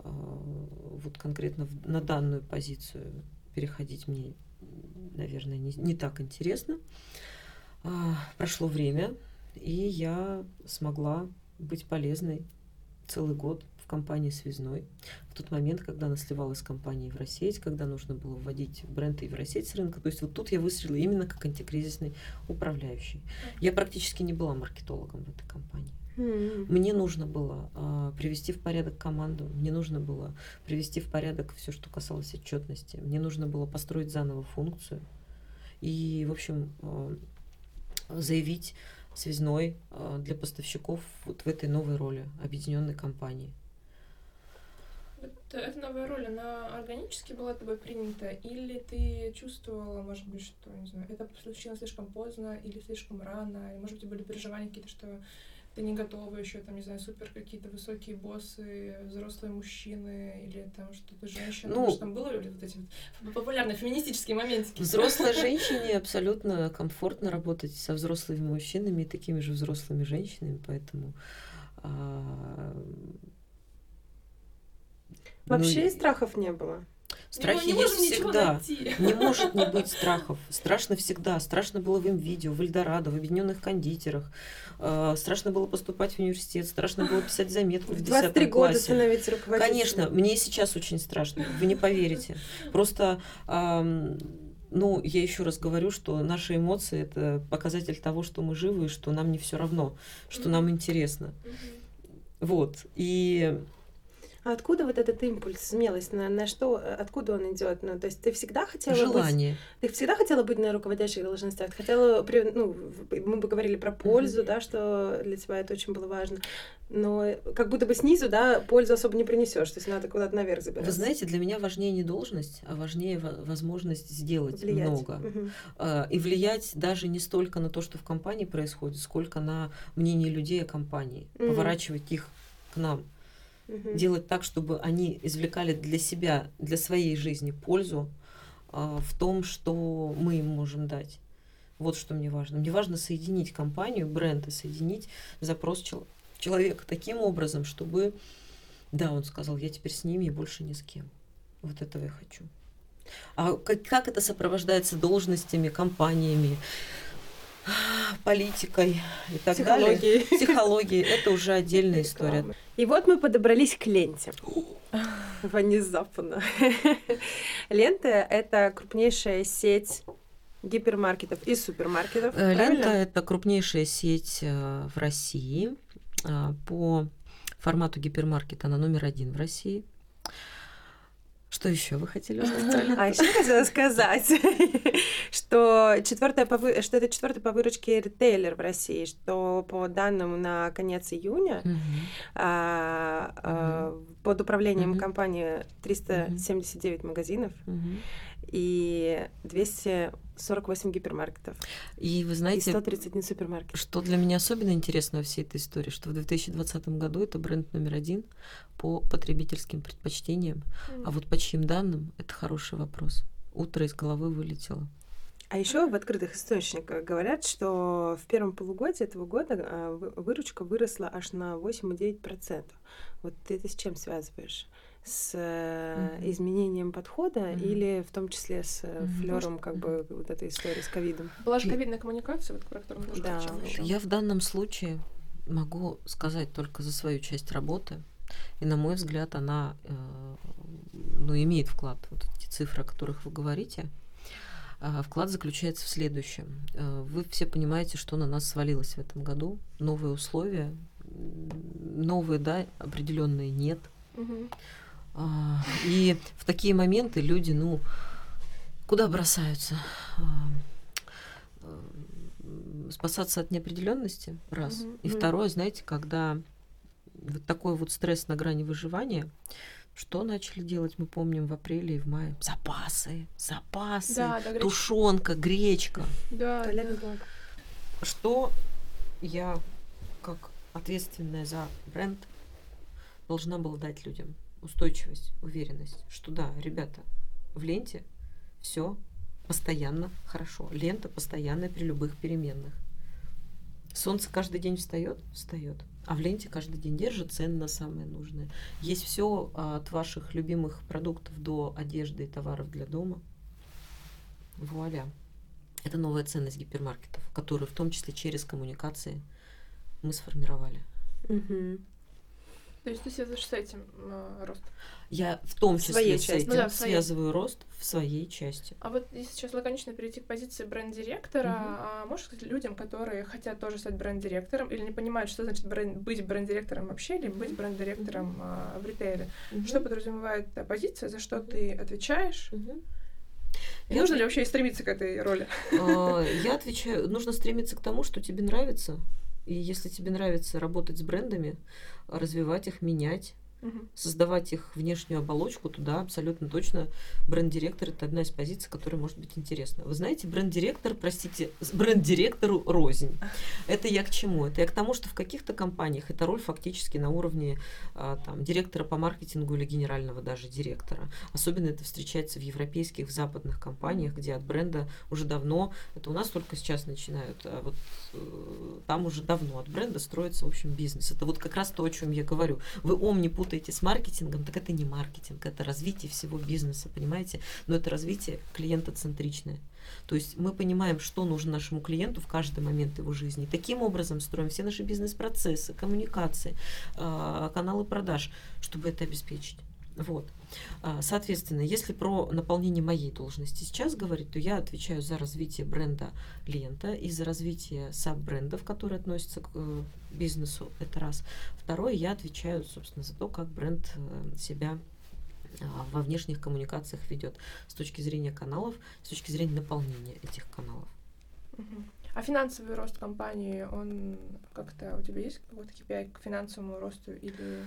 э, 0.01 0.09
вот 1.03 1.17
конкретно 1.17 1.67
в- 1.67 1.89
на 1.89 2.01
данную 2.01 2.43
позицию 2.43 3.23
переходить 3.55 4.09
мне, 4.09 4.35
наверное, 5.17 5.59
не, 5.59 5.73
не 5.75 5.95
так 5.95 6.21
интересно. 6.21 6.79
А, 7.85 8.17
прошло 8.37 8.67
время, 8.67 9.15
и 9.55 9.73
я 9.73 10.45
смогла 10.67 11.29
быть 11.61 11.87
полезной 11.87 12.45
целый 13.07 13.37
год 13.37 13.65
компании 13.89 14.31
«Связной». 14.31 14.85
В 15.31 15.35
тот 15.35 15.51
момент, 15.51 15.81
когда 15.81 16.07
она 16.07 16.17
сливалась 16.17 16.59
с 16.59 16.63
компанией 16.63 17.09
«Евросеть», 17.09 17.59
когда 17.59 17.87
нужно 17.87 18.15
было 18.15 18.37
вводить 18.37 18.85
бренд 18.85 19.23
«Евросеть» 19.23 19.69
с 19.69 19.75
рынка. 19.75 20.01
То 20.01 20.09
есть 20.09 20.23
вот 20.23 20.35
тут 20.35 20.53
я 20.53 20.61
выстрелила 20.61 20.97
именно 20.97 21.27
как 21.27 21.45
антикризисный 21.45 22.15
управляющий. 22.47 23.23
Я 23.61 23.73
практически 23.73 24.23
не 24.23 24.33
была 24.33 24.55
маркетологом 24.55 25.25
в 25.25 25.29
этой 25.29 25.47
компании. 25.49 25.93
Мне 26.17 26.93
нужно 26.93 27.27
было 27.27 27.71
а, 27.75 28.13
привести 28.13 28.53
в 28.53 28.61
порядок 28.61 28.99
команду, 28.99 29.45
мне 29.55 29.71
нужно 29.71 30.01
было 30.01 30.35
привести 30.67 31.01
в 31.01 31.09
порядок 31.13 31.55
все, 31.55 31.71
что 31.71 31.89
касалось 31.91 32.35
отчетности, 32.35 32.97
мне 32.97 33.21
нужно 33.21 33.47
было 33.47 33.67
построить 33.67 34.11
заново 34.11 34.43
функцию 34.43 35.01
и, 35.81 36.27
в 36.29 36.33
общем, 36.33 36.73
а, 36.83 37.17
заявить 38.09 38.75
связной 39.15 39.77
а, 39.91 40.19
для 40.19 40.35
поставщиков 40.35 41.01
вот 41.25 41.43
в 41.43 41.47
этой 41.47 41.69
новой 41.69 41.97
роли 41.97 42.27
объединенной 42.43 42.95
компании. 42.95 43.53
Вот 45.51 45.63
эта 45.63 45.79
новая 45.79 46.07
роль, 46.07 46.27
она 46.27 46.67
органически 46.67 47.33
была 47.33 47.55
тобой 47.55 47.79
принята, 47.79 48.29
или 48.29 48.81
ты 48.81 49.33
чувствовала, 49.35 50.03
может 50.03 50.27
быть, 50.27 50.43
что, 50.43 50.71
не 50.71 50.87
знаю, 50.87 51.07
это 51.09 51.29
случилось 51.43 51.79
слишком 51.79 52.07
поздно 52.07 52.59
или 52.63 52.81
слишком 52.81 53.23
рано, 53.23 53.73
или, 53.73 53.79
может 53.79 53.99
быть, 53.99 54.09
были 54.11 54.23
переживания 54.23 54.69
какие-то, 54.69 54.91
что 54.91 55.21
ты 55.75 55.83
не 55.83 55.95
готова 55.95 56.37
еще, 56.37 56.59
там, 56.59 56.75
не 56.75 56.83
знаю, 56.83 56.99
супер 57.01 57.31
какие-то 57.33 57.69
высокие 57.69 58.17
боссы, 58.17 58.97
взрослые 59.05 59.53
мужчины, 59.53 60.45
или 60.45 60.69
там 60.77 60.93
что-то 60.93 61.27
женщина, 61.29 61.73
Ну, 61.73 61.81
может, 61.83 62.01
там 62.01 62.15
было 62.15 62.31
ли 62.31 62.49
вот 62.49 62.63
эти 62.63 62.77
вот 63.23 63.33
популярные 63.33 63.77
феминистические 63.77 64.37
моментики? 64.37 64.83
Взрослой 64.83 65.33
женщине 65.41 65.97
абсолютно 65.97 66.69
комфортно 66.69 67.31
работать 67.31 67.75
со 67.75 67.95
взрослыми 67.95 68.41
мужчинами 68.41 69.03
и 69.03 69.07
такими 69.07 69.41
же 69.41 69.53
взрослыми 69.53 70.03
женщинами, 70.03 70.61
поэтому 70.67 71.15
а, 71.77 72.77
Вообще 75.49 75.85
ну, 75.85 75.91
страхов 75.91 76.37
не 76.37 76.53
было. 76.53 76.85
страхи 77.31 77.67
не, 77.67 77.81
есть 77.81 77.95
всегда. 77.95 78.55
найти. 78.55 78.95
Не 78.99 79.15
может 79.15 79.55
не 79.55 79.67
быть 79.67 79.89
страхов. 79.89 80.39
Страшно 80.51 80.97
всегда. 80.97 81.39
Страшно 81.41 81.81
было 81.81 81.99
в 81.99 82.07
видео, 82.07 82.53
в 82.53 82.61
Эльдорадо, 82.61 83.11
в 83.11 83.17
объединенных 83.17 83.61
кондитерах. 83.61 84.31
Э, 84.79 85.15
Страшно 85.17 85.51
было 85.51 85.67
поступать 85.67 86.15
в 86.15 86.19
университет. 86.21 86.67
Страшно 86.67 87.07
было 87.07 87.23
писать 87.23 87.51
заметку 87.51 87.93
в 87.93 87.97
В 87.97 88.01
10 88.01 88.09
23 88.09 88.47
года 88.47 88.53
классе. 88.73 88.79
становиться 88.81 89.31
руководителем. 89.33 89.73
Конечно, 89.73 90.11
мне 90.11 90.35
и 90.35 90.37
сейчас 90.37 90.77
очень 90.77 90.99
страшно. 90.99 91.45
Вы 91.61 91.67
не 91.67 91.77
поверите. 91.77 92.37
Просто, 92.73 93.21
ам, 93.47 94.19
ну, 94.71 95.01
я 95.03 95.23
еще 95.23 95.43
раз 95.45 95.59
говорю, 95.59 95.91
что 95.91 96.19
наши 96.23 96.57
эмоции 96.57 97.01
это 97.03 97.43
показатель 97.51 97.97
того, 97.97 98.23
что 98.23 98.43
мы 98.43 98.55
живы 98.55 98.85
и 98.87 98.89
что 98.89 99.11
нам 99.13 99.33
не 99.33 99.39
все 99.39 99.57
равно, 99.57 99.97
что 100.29 100.49
нам 100.51 100.69
интересно. 100.71 101.33
Вот. 102.41 102.87
И 102.95 103.59
откуда 104.53 104.85
вот 104.85 104.99
этот 104.99 105.23
импульс, 105.23 105.61
смелость? 105.61 106.13
На, 106.13 106.29
на 106.29 106.47
что, 106.47 106.79
э, 106.79 106.95
откуда 106.95 107.35
он 107.35 107.53
идет? 107.53 107.83
Ну, 107.83 107.99
то 107.99 108.07
есть 108.07 108.21
ты 108.21 108.33
всегда 108.33 108.67
хотела 108.67 108.95
быть... 108.95 109.03
желание. 109.03 109.57
Ты 109.81 109.89
всегда 109.89 110.17
хотела 110.17 110.43
быть 110.43 110.59
на 110.59 110.73
руководящих 110.73 111.23
должностях? 111.25 111.75
Хотела, 111.75 112.27
ну, 112.55 112.77
мы 113.11 113.37
бы 113.37 113.49
говорили 113.49 113.77
про 113.77 113.93
пользу, 113.93 114.43
да, 114.45 114.61
что 114.61 115.21
для 115.25 115.37
тебя 115.37 115.59
это 115.59 115.75
очень 115.75 115.93
было 115.93 116.07
важно. 116.07 116.39
Но 116.91 117.35
как 117.55 117.69
будто 117.69 117.85
бы 117.85 117.95
снизу, 117.95 118.31
да, 118.31 118.61
пользу 118.61 118.95
особо 118.95 119.17
не 119.17 119.25
принесешь. 119.25 119.71
То 119.71 119.79
есть 119.79 119.89
надо 119.89 120.09
куда-то 120.09 120.35
наверх 120.35 120.63
забираться. 120.63 120.91
Вы 120.91 120.97
знаете, 120.97 121.27
для 121.27 121.39
меня 121.39 121.59
важнее 121.59 121.93
не 121.93 122.03
должность, 122.03 122.63
а 122.67 122.75
важнее 122.75 123.19
во- 123.19 123.45
возможность 123.45 124.09
сделать 124.09 124.63
влиять. 124.63 124.89
много. 124.89 125.21
А, 125.77 126.07
И 126.09 126.19
влиять 126.19 126.71
даже 126.75 127.09
не 127.09 127.19
столько 127.19 127.61
на 127.61 127.69
то, 127.69 127.83
что 127.83 127.99
в 127.99 128.03
компании 128.03 128.47
происходит, 128.47 128.99
сколько 128.99 129.41
на 129.41 129.71
мнение 129.97 130.31
людей 130.31 130.63
о 130.63 130.65
компании. 130.65 131.29
Мгм. 131.39 131.51
Поворачивать 131.51 132.11
их 132.11 132.27
к 132.73 132.79
нам. 132.79 133.05
Мгм. 133.69 133.97
делать 133.97 134.27
так, 134.27 134.45
чтобы 134.45 134.81
они 134.81 135.21
извлекали 135.23 135.75
для 135.75 135.99
себя, 135.99 136.51
для 136.59 136.77
своей 136.77 137.17
жизни 137.17 137.51
пользу 137.51 138.09
а, 138.71 138.99
в 139.01 139.19
том, 139.19 139.45
что 139.45 140.15
мы 140.19 140.39
им 140.39 140.47
можем 140.47 140.89
дать. 140.89 141.19
Вот 141.79 141.97
что 141.97 142.15
мне 142.15 142.31
важно. 142.31 142.59
Мне 142.59 142.73
важно 142.73 142.97
соединить 142.97 143.53
компанию, 143.53 144.07
бренд 144.09 144.49
и 144.49 144.51
соединить 144.51 145.09
запрос 145.41 145.83
чел- 145.83 146.07
человека 146.39 146.85
таким 146.87 147.19
образом, 147.19 147.65
чтобы, 147.65 148.15
да, 148.91 149.13
он 149.13 149.23
сказал, 149.23 149.57
я 149.59 149.69
теперь 149.69 149.93
с 149.93 150.03
ними 150.03 150.25
и 150.25 150.31
больше 150.31 150.65
ни 150.65 150.73
с 150.73 150.83
кем. 150.83 151.09
Вот 151.63 151.81
этого 151.83 152.05
я 152.05 152.11
хочу. 152.11 152.45
А 153.37 153.53
как, 153.53 153.83
как 153.85 154.09
это 154.09 154.21
сопровождается 154.21 154.97
должностями, 154.97 155.69
компаниями, 155.69 156.57
политикой 158.25 159.01
и 159.35 159.39
так 159.39 159.57
далее? 159.59 159.97
Психологии. 159.97 160.37
Психологией. 160.37 161.03
Это 161.03 161.31
уже 161.31 161.53
отдельная 161.53 162.03
история. 162.03 162.45
И 162.77 162.87
вот 162.87 163.07
мы 163.07 163.19
подобрались 163.19 163.77
к 163.77 163.87
ленте. 163.87 164.33
Внезапно. 165.43 166.43
Лента— 167.69 168.09
это 168.31 168.73
крупнейшая 168.75 169.45
сеть 169.45 170.03
гипермаркетов 170.63 171.43
и 171.47 171.55
супермаркетов. 171.55 172.35
Э, 172.35 172.55
правильно? 172.55 172.73
Лента 172.73 172.89
это 172.89 173.23
крупнейшая 173.23 173.85
сеть 173.85 174.41
э, 174.43 174.89
в 174.95 174.97
России. 174.97 175.77
А, 176.25 176.55
По 176.67 177.07
формату 177.59 178.01
гипермаркета 178.01 178.67
она 178.67 178.77
номер 178.77 179.05
один 179.05 179.33
в 179.33 179.37
России. 179.37 179.85
Что 181.51 181.69
еще 181.71 181.97
вы 181.97 182.07
хотели 182.07 182.41
узнать? 182.43 182.85
А 182.99 183.09
еще 183.09 183.25
хотела 183.33 183.65
сказать, 183.65 184.31
что, 185.31 185.97
четвертая 186.05 186.45
по 186.47 186.59
вы- 186.59 186.83
что 186.83 186.99
это 186.99 187.09
четвертый 187.09 187.41
по 187.41 187.53
выручке 187.53 188.01
ритейлер 188.01 188.55
в 188.55 188.61
России, 188.61 189.07
что 189.07 189.65
по 189.69 189.89
данным 189.89 190.41
на 190.43 190.71
конец 190.73 191.13
июня 191.13 191.63
Мгм. 191.65 191.79
а, 192.35 193.33
а, 193.37 193.99
под 194.23 194.41
управлением 194.43 194.99
компании 194.99 195.65
379 195.83 197.03
магазинов. 197.05 197.53
И 198.51 199.29
200 199.45 200.13
48 200.37 200.93
гипермаркетов. 200.93 201.57
И 201.97 202.23
вы 202.25 202.33
И 202.33 202.35
знаете, 202.37 202.71
131 202.71 203.23
супермаркет. 203.23 203.77
что 203.77 204.01
для 204.01 204.17
меня 204.17 204.37
особенно 204.37 204.71
интересно 204.71 205.19
во 205.19 205.25
всей 205.25 205.43
этой 205.43 205.57
истории, 205.57 205.91
что 205.91 206.11
в 206.11 206.13
2020 206.13 206.89
году 206.91 207.25
это 207.25 207.39
бренд 207.41 207.73
номер 207.73 207.95
один 207.95 208.25
по 208.77 209.01
потребительским 209.01 209.81
предпочтениям. 209.83 210.63
А 211.05 211.11
вот 211.11 211.27
по 211.27 211.37
чьим 211.37 211.65
данным, 211.65 212.13
это 212.19 212.33
хороший 212.33 212.79
вопрос. 212.79 213.25
Утро 213.53 213.85
из 213.85 213.95
головы 213.95 214.31
вылетело. 214.31 214.87
А 215.51 215.59
еще 215.59 215.89
в 215.89 215.95
открытых 215.95 216.37
источниках 216.37 217.05
говорят, 217.05 217.43
что 217.43 218.19
в 218.23 218.27
первом 218.27 218.53
полугодии 218.53 219.03
этого 219.03 219.25
года 219.25 219.55
а, 219.59 219.97
вы- 219.97 220.11
выручка 220.11 220.63
выросла 220.63 221.09
аж 221.13 221.33
на 221.33 221.57
8,9%. 221.57 222.65
Вот 223.23 223.35
ты 223.47 223.57
это 223.57 223.67
с 223.69 223.75
чем 223.75 223.97
связываешь? 223.97 224.69
С 225.05 225.31
э, 225.35 226.19
Мгм. 226.19 226.31
изменением 226.31 226.93
подхода 226.93 227.41
Мгм. 227.41 227.59
или 227.65 228.05
в 228.07 228.13
том 228.13 228.29
числе 228.29 228.63
с 228.63 228.81
э, 228.85 229.01
Мгм. 229.01 229.09
флером 229.15 229.59
как 229.59 229.77
бы 229.77 230.07
вот 230.11 230.31
этой 230.31 230.49
истории 230.49 230.81
с 230.83 230.89
ковидом? 230.89 231.31
Была 231.45 231.59
же 231.59 231.69
ковидная 231.71 231.99
коммуникация, 231.99 232.55
вот, 232.55 232.65
про 232.67 232.81
которую 232.81 233.09
мы 233.09 233.23
Да. 233.23 233.41
Я 233.79 233.99
в 234.01 234.07
данном 234.07 234.41
случае 234.41 234.99
могу 235.47 235.99
сказать 236.05 236.53
только 236.53 236.83
за 236.83 236.93
свою 236.93 237.21
часть 237.21 237.51
работы. 237.53 238.03
И, 238.61 238.67
на 238.67 238.77
мой 238.77 238.97
взгляд, 238.97 239.35
она 239.35 239.77
э, 239.85 239.95
ну, 240.93 241.35
имеет 241.35 241.69
вклад. 241.69 241.99
Вот 242.11 242.27
эти 242.37 242.47
цифры, 242.51 242.83
о 242.83 242.87
которых 242.87 243.25
вы 243.25 243.31
говорите. 243.31 243.89
А, 244.81 245.03
Вклад 245.03 245.29
заключается 245.31 245.85
в 245.87 245.89
следующем. 245.89 246.61
Э, 246.75 247.03
Вы 247.03 247.25
все 247.25 247.47
понимаете, 247.47 247.99
что 247.99 248.17
на 248.17 248.27
нас 248.27 248.45
свалилось 248.45 248.95
в 248.95 248.99
этом 248.99 249.25
году. 249.25 249.59
Новые 249.81 250.13
условия. 250.13 250.73
Новые, 251.05 252.39
да, 252.39 252.67
определенные 252.79 253.51
нет. 253.51 253.79
А, 254.17 254.21
И 255.85 256.17
в 256.37 256.45
такие 256.45 256.75
моменты 256.75 257.21
люди, 257.21 257.53
ну, 257.53 257.81
куда 258.87 259.09
бросаются? 259.09 259.77
А, 260.19 260.49
м, 261.63 262.91
Спасаться 262.91 263.41
от 263.41 263.51
неопределенности, 263.51 264.39
раз. 264.51 264.81
Мгм. 264.81 264.99
И 265.03 265.09
второе, 265.09 265.49
знаете, 265.49 265.83
когда 265.85 266.39
вот 267.15 267.45
такой 267.45 267.77
вот 267.77 267.91
стресс 267.91 268.29
на 268.29 268.37
грани 268.37 268.63
выживания, 268.65 269.29
что 269.95 270.23
начали 270.23 270.63
делать, 270.63 270.95
мы 270.99 271.07
помним, 271.07 271.47
в 271.47 271.53
апреле 271.53 271.97
и 271.97 271.99
в 271.99 272.07
мае? 272.07 272.35
Запасы, 272.41 273.27
запасы, 273.37 274.15
Да, 274.15 274.41
да, 274.41 274.59
тушенка, 274.61 275.35
гречка. 275.35 276.05
Да, 276.31 276.63
Туалетный 276.65 276.95
да. 276.97 277.01
блок. 277.01 277.19
Что 278.03 278.53
я, 279.21 279.59
как 280.23 280.51
ответственная 280.73 281.45
за 281.45 281.67
бренд, 281.93 282.19
должна 283.27 283.59
была 283.59 283.77
дать 283.77 284.07
людям? 284.07 284.35
Устойчивость, 284.63 285.33
уверенность, 285.43 286.05
что 286.09 286.31
да, 286.31 286.53
ребята, 286.61 287.01
в 287.55 287.63
ленте 287.63 288.03
все 288.61 288.97
постоянно 289.47 290.11
хорошо. 290.25 290.69
Лента 290.73 291.09
постоянная 291.09 291.71
при 291.71 291.85
любых 291.85 292.17
переменных. 292.17 292.75
Солнце 293.95 294.31
каждый 294.31 294.61
день 294.61 294.77
встает, 294.77 295.19
встает, 295.33 295.77
а 296.07 296.15
в 296.15 296.21
ленте 296.21 296.49
каждый 296.49 296.79
день 296.79 296.97
держит 296.97 297.33
цены 297.33 297.57
на 297.57 297.69
самое 297.69 298.07
нужное. 298.07 298.49
Есть 298.81 299.05
все 299.05 299.51
от 299.55 299.91
ваших 299.91 300.35
любимых 300.35 300.81
продуктов 300.89 301.41
до 301.43 301.75
одежды 301.77 302.25
и 302.25 302.29
товаров 302.29 302.71
для 302.71 302.87
дома. 302.87 303.21
Вуаля. 304.57 305.11
Это 305.85 305.97
новая 305.97 306.25
ценность 306.25 306.59
гипермаркетов, 306.59 307.23
которую 307.33 307.69
в 307.69 307.73
том 307.73 307.91
числе 307.91 308.13
через 308.13 308.45
коммуникации 308.45 309.23
мы 310.03 310.13
сформировали. 310.13 310.83
Мгм. 311.29 311.87
То 312.89 312.93
есть 312.93 313.03
ты 313.03 313.11
связываешь 313.11 313.47
с 313.47 313.53
этим 313.53 313.85
э, 313.99 314.45
рост. 314.47 314.63
Я 315.11 315.41
в 315.45 315.55
том 315.61 315.77
В 315.77 315.83
числе 315.83 316.17
с 316.17 316.23
части. 316.23 316.43
этим 316.45 316.49
Ну 316.53 316.57
да, 316.57 316.71
связываю 316.71 317.33
рост 317.33 317.67
в 317.79 317.85
своей 317.85 318.27
части. 318.27 318.75
А 318.81 318.89
вот 318.89 319.07
если 319.13 319.31
сейчас 319.31 319.53
лаконично 319.53 319.93
перейти 319.93 320.21
к 320.21 320.25
позиции 320.25 320.65
бренд-директора, 320.65 321.49
Мгм. 321.51 321.77
а 321.81 322.07
можешь 322.07 322.25
сказать 322.25 322.47
людям, 322.47 322.75
которые 322.75 323.25
хотят 323.25 323.61
тоже 323.61 323.77
стать 323.79 323.95
бренд-директором 323.97 324.69
или 324.69 324.81
не 324.81 324.91
понимают, 324.91 325.29
что 325.31 325.45
значит 325.45 325.67
бренд- 325.67 325.99
быть 325.99 326.25
бренд-директором 326.27 326.87
вообще 326.87 327.19
или 327.19 327.29
быть 327.29 327.55
бренд-директором 327.55 328.39
а, 328.41 328.79
в 328.83 328.87
ритейле, 328.87 329.29
что 329.67 329.81
подразумевает 329.83 330.51
та 330.55 330.65
позиция, 330.65 331.11
за 331.11 331.19
что 331.19 331.41
ты 331.41 331.73
отвечаешь? 331.73 332.49
Мгм. 332.53 332.81
И 333.91 333.95
Я 333.95 334.01
нужно 334.01 334.15
ли 334.15 334.23
вообще 334.23 334.47
стремиться 334.47 334.83
к 334.83 334.89
этой 334.89 335.21
роли? 335.21 335.47
А, 335.79 336.23
Я 336.43 336.55
отвечаю, 336.55 337.07
нужно 337.11 337.33
стремиться 337.33 337.77
к 337.77 337.81
тому, 337.81 338.03
что 338.03 338.23
тебе 338.23 338.43
нравится. 338.43 338.99
И 339.49 339.55
если 339.55 339.89
тебе 339.89 340.11
нравится 340.11 340.61
работать 340.61 340.99
с 340.99 341.03
брендами, 341.03 341.57
развивать 342.07 342.69
их, 342.69 342.83
менять, 342.83 343.35
Мгм. 343.61 343.89
создавать 343.95 344.53
их 344.53 344.71
внешнюю 344.77 345.19
оболочку, 345.19 345.69
туда 345.69 346.01
абсолютно 346.01 346.49
точно 346.49 346.87
бренд-директор 347.27 347.89
это 347.89 348.07
одна 348.07 348.23
из 348.23 348.31
позиций, 348.31 348.71
которая 348.71 349.01
может 349.01 349.19
быть 349.19 349.33
интересна. 349.35 349.83
Вы 349.85 349.95
знаете, 349.95 350.29
бренд-директор, 350.29 350.95
простите, 350.95 351.51
бренд-директору 351.73 352.63
рознь. 352.65 353.19
Это 353.67 353.89
я 353.89 354.05
к 354.05 354.11
чему? 354.11 354.47
Это 354.47 354.61
я 354.61 354.67
к 354.67 354.71
тому, 354.71 354.95
что 354.95 355.09
в 355.09 355.15
каких-то 355.15 355.53
компаниях 355.53 356.11
эта 356.11 356.25
роль 356.25 356.41
фактически 356.41 356.99
на 356.99 357.11
уровне 357.11 357.59
а, 357.95 358.17
там, 358.25 358.45
директора 358.45 358.85
по 358.85 358.97
маркетингу 358.97 359.57
или 359.57 359.65
генерального 359.65 360.23
даже 360.23 360.49
директора. 360.49 361.11
Особенно 361.33 361.67
это 361.67 361.83
встречается 361.83 362.39
в 362.39 362.43
европейских, 362.43 363.09
в 363.09 363.11
западных 363.11 363.61
компаниях, 363.61 364.15
где 364.15 364.35
от 364.35 364.43
бренда 364.43 364.89
уже 365.11 365.25
давно, 365.25 365.73
это 365.97 366.11
у 366.11 366.13
нас 366.13 366.29
только 366.29 366.55
сейчас 366.55 366.87
начинают, 366.87 367.41
а 367.45 367.63
вот 367.63 367.75
э, 368.13 368.81
там 368.87 369.07
уже 369.07 369.23
давно 369.23 369.59
от 369.59 369.69
бренда 369.69 369.99
строится, 369.99 370.45
в 370.45 370.49
общем, 370.49 370.73
бизнес. 370.75 371.11
Это 371.11 371.27
вот 371.27 371.39
как 371.39 371.57
раз 371.57 371.71
то, 371.71 371.83
о 371.85 371.91
чем 371.91 372.13
я 372.13 372.23
говорю. 372.23 372.61
Вы 372.83 372.95
ом 372.95 373.21
не 373.21 373.29
путаете 373.49 373.73
с 373.73 373.81
маркетингом, 373.81 374.45
так 374.45 374.59
это 374.59 374.73
не 374.73 374.85
маркетинг, 374.85 375.47
это 375.47 375.65
развитие 375.65 376.11
всего 376.11 376.37
бизнеса, 376.37 376.91
понимаете? 376.95 377.41
Но 377.67 377.77
это 377.77 377.89
развитие 377.89 378.41
клиентоцентричное. 378.53 379.57
То 380.07 380.17
есть 380.17 380.37
мы 380.37 380.53
понимаем, 380.53 381.01
что 381.01 381.25
нужно 381.25 381.53
нашему 381.53 381.81
клиенту 381.81 382.21
в 382.21 382.27
каждый 382.27 382.61
момент 382.61 382.99
его 382.99 383.15
жизни. 383.15 383.49
Таким 383.51 383.81
образом 383.81 384.21
строим 384.21 384.51
все 384.51 384.63
наши 384.63 384.83
бизнес-процессы, 384.83 385.73
коммуникации, 385.73 386.57
а, 386.97 387.49
каналы 387.55 387.85
продаж, 387.85 388.31
чтобы 388.61 388.91
это 388.91 389.05
обеспечить. 389.05 389.57
Вот. 389.99 390.29
А, 390.83 391.03
Соответственно, 391.03 391.61
если 391.61 391.93
про 391.93 392.31
наполнение 392.31 392.83
моей 392.83 393.11
должности 393.11 393.65
сейчас 393.65 393.97
говорить, 393.97 394.31
то 394.31 394.39
я 394.39 394.57
отвечаю 394.57 395.03
за 395.03 395.19
развитие 395.19 395.67
бренда 395.67 396.13
лента 396.47 396.95
и 396.95 397.11
за 397.11 397.25
развитие 397.25 397.93
саб-брендов, 397.93 398.63
которые 398.63 399.01
относятся 399.01 399.41
к 399.41 399.51
э, 399.55 399.83
бизнесу. 400.13 400.71
Это 400.79 401.01
раз. 401.01 401.25
Второе, 401.59 401.93
я 401.93 402.13
отвечаю, 402.13 402.63
собственно, 402.63 403.03
за 403.03 403.15
то, 403.15 403.29
как 403.29 403.49
бренд 403.49 403.93
э, 403.97 404.37
себя 404.39 404.79
а, 405.61 405.87
во 405.91 406.03
внешних 406.03 406.41
коммуникациях 406.41 407.03
ведет 407.11 407.35
с 407.67 407.75
точки 407.75 408.01
зрения 408.01 408.31
каналов, 408.31 408.77
с 409.03 409.09
точки 409.09 409.33
зрения 409.33 409.55
наполнения 409.55 410.15
этих 410.23 410.49
каналов. 410.51 410.89
А 412.15 412.23
финансовый 412.23 412.77
рост 412.77 412.97
компании, 412.99 413.63
он 413.63 414.17
как-то 414.53 414.97
у 414.97 415.03
тебя 415.03 415.23
есть 415.23 415.41
какой-то 415.51 415.73
KPI 415.73 416.13
к 416.13 416.21
финансовому 416.21 416.79
росту 416.79 417.13
или 417.13 417.67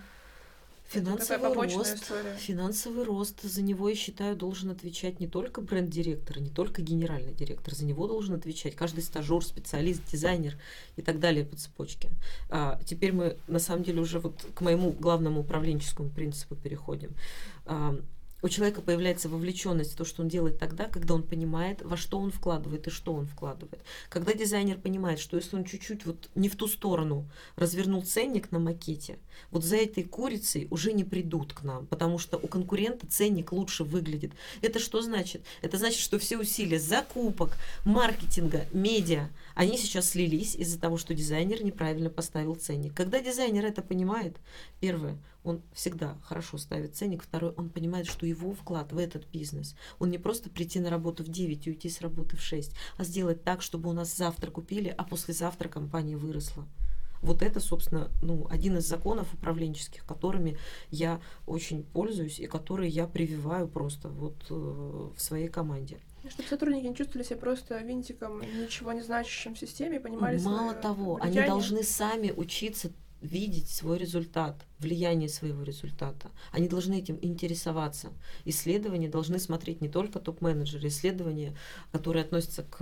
Финансовый 0.92 1.54
рост, 1.54 1.96
история? 1.96 2.36
финансовый 2.38 3.06
рост, 3.06 3.42
за 3.44 3.62
него, 3.62 3.88
я 3.88 3.96
считаю, 3.96 4.36
должен 4.36 4.72
отвечать 4.72 5.22
не 5.22 5.28
только 5.28 5.62
бренд-директор, 5.62 6.40
не 6.40 6.50
только 6.50 6.82
генеральный 6.82 7.34
директор, 7.34 7.74
за 7.74 7.86
него 7.86 8.08
должен 8.08 8.36
отвечать 8.36 8.76
каждый 8.76 9.02
стажер, 9.02 9.44
специалист, 9.44 10.02
дизайнер 10.12 10.58
и 10.98 11.02
так 11.02 11.20
далее 11.20 11.46
по 11.46 11.56
цепочке. 11.56 12.10
А, 12.50 12.78
теперь 12.86 13.14
мы, 13.14 13.38
на 13.48 13.60
самом 13.60 13.84
деле, 13.84 14.02
уже 14.02 14.20
вот 14.20 14.46
к 14.54 14.60
моему 14.60 14.92
главному 14.92 15.42
управленческому 15.42 16.10
принципу 16.10 16.56
переходим. 16.56 17.12
А, 17.66 17.96
у 18.42 18.50
человека 18.50 18.82
появляется 18.82 19.30
вовлеченность 19.30 19.94
в 19.94 19.96
то, 19.96 20.06
что 20.06 20.24
он 20.24 20.30
делает 20.30 20.58
тогда, 20.58 20.86
когда 20.86 21.14
он 21.14 21.24
понимает, 21.24 21.82
во 21.82 21.98
что 21.98 22.20
он 22.20 22.32
вкладывает 22.32 22.88
и 22.88 22.92
что 22.92 23.14
он 23.14 23.28
вкладывает. 23.28 23.82
Когда 24.10 24.34
дизайнер 24.34 24.78
понимает, 24.78 25.20
что 25.20 25.38
если 25.38 25.56
он 25.56 25.64
чуть-чуть 25.64 26.06
вот 26.06 26.30
не 26.36 26.50
в 26.50 26.56
ту 26.56 26.68
сторону 26.68 27.30
развернул 27.56 28.04
ценник 28.04 28.52
на 28.52 28.60
макете, 28.60 29.20
вот 29.52 29.64
за 29.64 29.78
этой 29.78 30.04
курицей 30.04 30.68
уже 30.72 30.94
не 30.94 31.04
придут 31.04 31.54
к 31.54 31.64
нам, 31.64 31.86
потому 31.86 32.18
что 32.18 32.38
у 32.38 32.48
конкурента 32.48 33.08
ценник 33.08 33.52
лучше 33.52 33.84
выглядит. 33.84 34.32
Это 34.62 34.80
что 34.80 35.02
значит? 35.02 35.44
Это 35.62 35.78
значит, 35.78 36.00
что 36.00 36.20
все 36.20 36.38
усилия 36.38 36.80
закупок, 36.80 37.58
маркетинга, 37.86 38.66
медиа, 38.72 39.30
они 39.56 39.78
сейчас 39.78 40.10
слились 40.10 40.56
из-за 40.56 40.80
того, 40.80 40.98
что 40.98 41.14
дизайнер 41.14 41.64
неправильно 41.64 42.10
поставил 42.10 42.56
ценник. 42.56 42.94
Когда 42.94 43.22
дизайнер 43.22 43.66
это 43.66 43.82
понимает, 43.82 44.38
первое, 44.80 45.18
он 45.44 45.62
всегда 45.74 46.18
хорошо 46.24 46.58
ставит 46.58 46.96
ценник, 46.96 47.24
второе, 47.24 47.54
он 47.58 47.70
понимает, 47.70 48.08
что 48.08 48.26
его 48.26 48.54
вклад 48.54 48.94
в 48.94 48.98
этот 48.98 49.28
бизнес, 49.28 49.76
он 50.00 50.10
не 50.10 50.18
просто 50.18 50.50
прийти 50.50 50.80
на 50.80 50.90
работу 50.90 51.24
в 51.24 51.30
9 51.30 51.68
и 51.68 51.70
уйти 51.72 51.90
с 51.90 52.02
работы 52.02 52.38
в 52.38 52.42
6, 52.42 52.72
а 52.98 53.04
сделать 53.04 53.44
так, 53.44 53.62
чтобы 53.62 53.90
у 53.90 53.94
нас 53.94 54.16
завтра 54.16 54.52
купили, 54.52 54.94
а 54.96 55.04
послезавтра 55.04 55.68
компания 55.70 56.18
выросла. 56.18 56.68
Вот 57.22 57.44
это, 57.44 57.60
собственно, 57.60 58.10
ну, 58.22 58.48
один 58.50 58.78
из 58.78 58.88
законов 58.88 59.34
управленческих, 59.34 60.06
которыми 60.06 60.58
я 60.90 61.22
очень 61.46 61.84
пользуюсь 61.84 62.40
и 62.40 62.48
которые 62.48 62.90
я 62.90 63.06
прививаю 63.06 63.68
просто 63.68 64.10
вот 64.10 64.36
э, 64.50 64.54
в 64.54 65.22
своей 65.22 65.48
команде. 65.48 66.00
Чтобы 66.30 66.50
сотрудники 66.50 66.86
не 66.86 66.96
чувствовали 66.96 67.26
себя 67.28 67.38
просто 67.38 67.78
винтиком, 67.80 68.42
ничего 68.42 68.92
не 68.94 69.02
значащим 69.02 69.56
в 69.56 69.60
системе, 69.60 70.00
понимали 70.00 70.40
Мало 70.40 70.74
того, 70.74 71.16
они 71.16 71.32
влияние. 71.32 71.52
должны 71.52 71.84
сами 71.84 72.32
учиться 72.32 72.92
видеть 73.22 73.70
свой 73.70 74.00
результат, 74.00 74.66
влияние 74.80 75.30
своего 75.30 75.62
результата. 75.62 76.32
Они 76.52 76.68
должны 76.68 76.96
этим 76.98 77.20
интересоваться. 77.22 78.10
Исследования 78.46 79.10
должны 79.10 79.38
смотреть 79.38 79.80
не 79.80 79.90
только 79.90 80.20
топ-менеджеры, 80.20 80.88
исследования, 80.88 81.56
которые 81.92 82.24
относятся 82.24 82.64
к 82.64 82.78